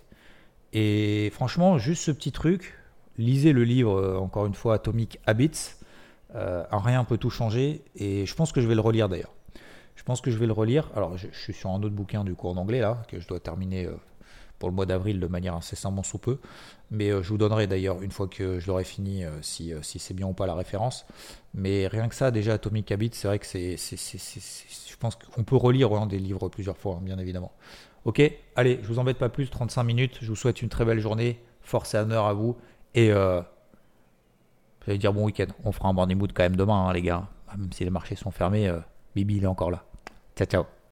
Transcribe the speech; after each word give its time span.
Et 0.72 1.30
franchement, 1.32 1.78
juste 1.78 2.02
ce 2.02 2.10
petit 2.10 2.32
truc, 2.32 2.74
lisez 3.18 3.52
le 3.52 3.62
livre, 3.62 4.00
euh, 4.00 4.18
encore 4.18 4.46
une 4.46 4.54
fois, 4.54 4.74
Atomic 4.74 5.20
Habits. 5.26 5.74
Euh, 6.34 6.64
rien 6.72 7.04
peut 7.04 7.18
tout 7.18 7.30
changer. 7.30 7.84
Et 7.96 8.24
je 8.24 8.34
pense 8.34 8.50
que 8.50 8.60
je 8.60 8.66
vais 8.66 8.74
le 8.74 8.80
relire 8.80 9.08
d'ailleurs. 9.08 9.32
Je 9.94 10.02
pense 10.02 10.20
que 10.20 10.30
je 10.30 10.38
vais 10.38 10.46
le 10.46 10.52
relire. 10.52 10.90
Alors, 10.96 11.16
je, 11.18 11.28
suis 11.32 11.52
sur 11.52 11.70
un 11.70 11.82
autre 11.82 11.94
bouquin 11.94 12.24
du 12.24 12.34
cours 12.34 12.54
d'anglais, 12.54 12.80
là, 12.80 13.02
que 13.08 13.20
je 13.20 13.28
dois 13.28 13.38
terminer 13.38 13.84
euh, 13.84 13.94
pour 14.64 14.70
le 14.70 14.74
mois 14.74 14.86
d'avril 14.86 15.20
de 15.20 15.26
manière 15.26 15.54
incessamment 15.54 16.02
sous 16.02 16.16
peu. 16.16 16.38
Mais 16.90 17.10
je 17.10 17.28
vous 17.28 17.36
donnerai 17.36 17.66
d'ailleurs, 17.66 18.00
une 18.00 18.10
fois 18.10 18.28
que 18.28 18.58
je 18.58 18.66
l'aurai 18.66 18.84
fini, 18.84 19.24
si, 19.42 19.72
si 19.82 19.98
c'est 19.98 20.14
bien 20.14 20.26
ou 20.26 20.32
pas 20.32 20.46
la 20.46 20.54
référence. 20.54 21.04
Mais 21.52 21.86
rien 21.86 22.08
que 22.08 22.14
ça, 22.14 22.30
déjà, 22.30 22.54
Atomic 22.54 22.90
Habits, 22.92 23.10
c'est 23.12 23.28
vrai 23.28 23.38
que 23.38 23.46
c'est. 23.46 23.76
Je 23.76 24.96
pense 24.98 25.16
qu'on 25.16 25.44
peut 25.44 25.56
relire 25.56 25.92
hein, 25.92 26.06
des 26.06 26.18
livres 26.18 26.48
plusieurs 26.48 26.78
fois, 26.78 26.94
hein, 26.94 27.02
bien 27.02 27.18
évidemment. 27.18 27.52
Ok, 28.06 28.22
allez, 28.56 28.80
je 28.82 28.88
vous 28.88 28.98
embête 28.98 29.18
pas 29.18 29.28
plus, 29.28 29.50
35 29.50 29.82
minutes. 29.82 30.18
Je 30.22 30.28
vous 30.28 30.36
souhaite 30.36 30.62
une 30.62 30.68
très 30.68 30.84
belle 30.84 31.00
journée. 31.00 31.40
Force 31.60 31.94
et 31.94 31.98
honneur 31.98 32.24
à 32.24 32.32
vous. 32.32 32.56
Et 32.94 33.10
euh, 33.10 33.42
j'allais 34.86 34.98
dire 34.98 35.12
bon 35.12 35.24
week-end. 35.24 35.46
On 35.64 35.72
fera 35.72 35.88
un 35.88 35.92
morning 35.92 36.16
mood 36.16 36.32
quand 36.32 36.42
même 36.42 36.56
demain, 36.56 36.86
hein, 36.86 36.92
les 36.92 37.02
gars. 37.02 37.28
Même 37.56 37.72
si 37.72 37.84
les 37.84 37.90
marchés 37.90 38.16
sont 38.16 38.30
fermés, 38.30 38.68
euh, 38.68 38.80
Bibi 39.14 39.36
il 39.36 39.44
est 39.44 39.46
encore 39.46 39.70
là. 39.70 39.84
Ciao, 40.36 40.46
ciao. 40.46 40.83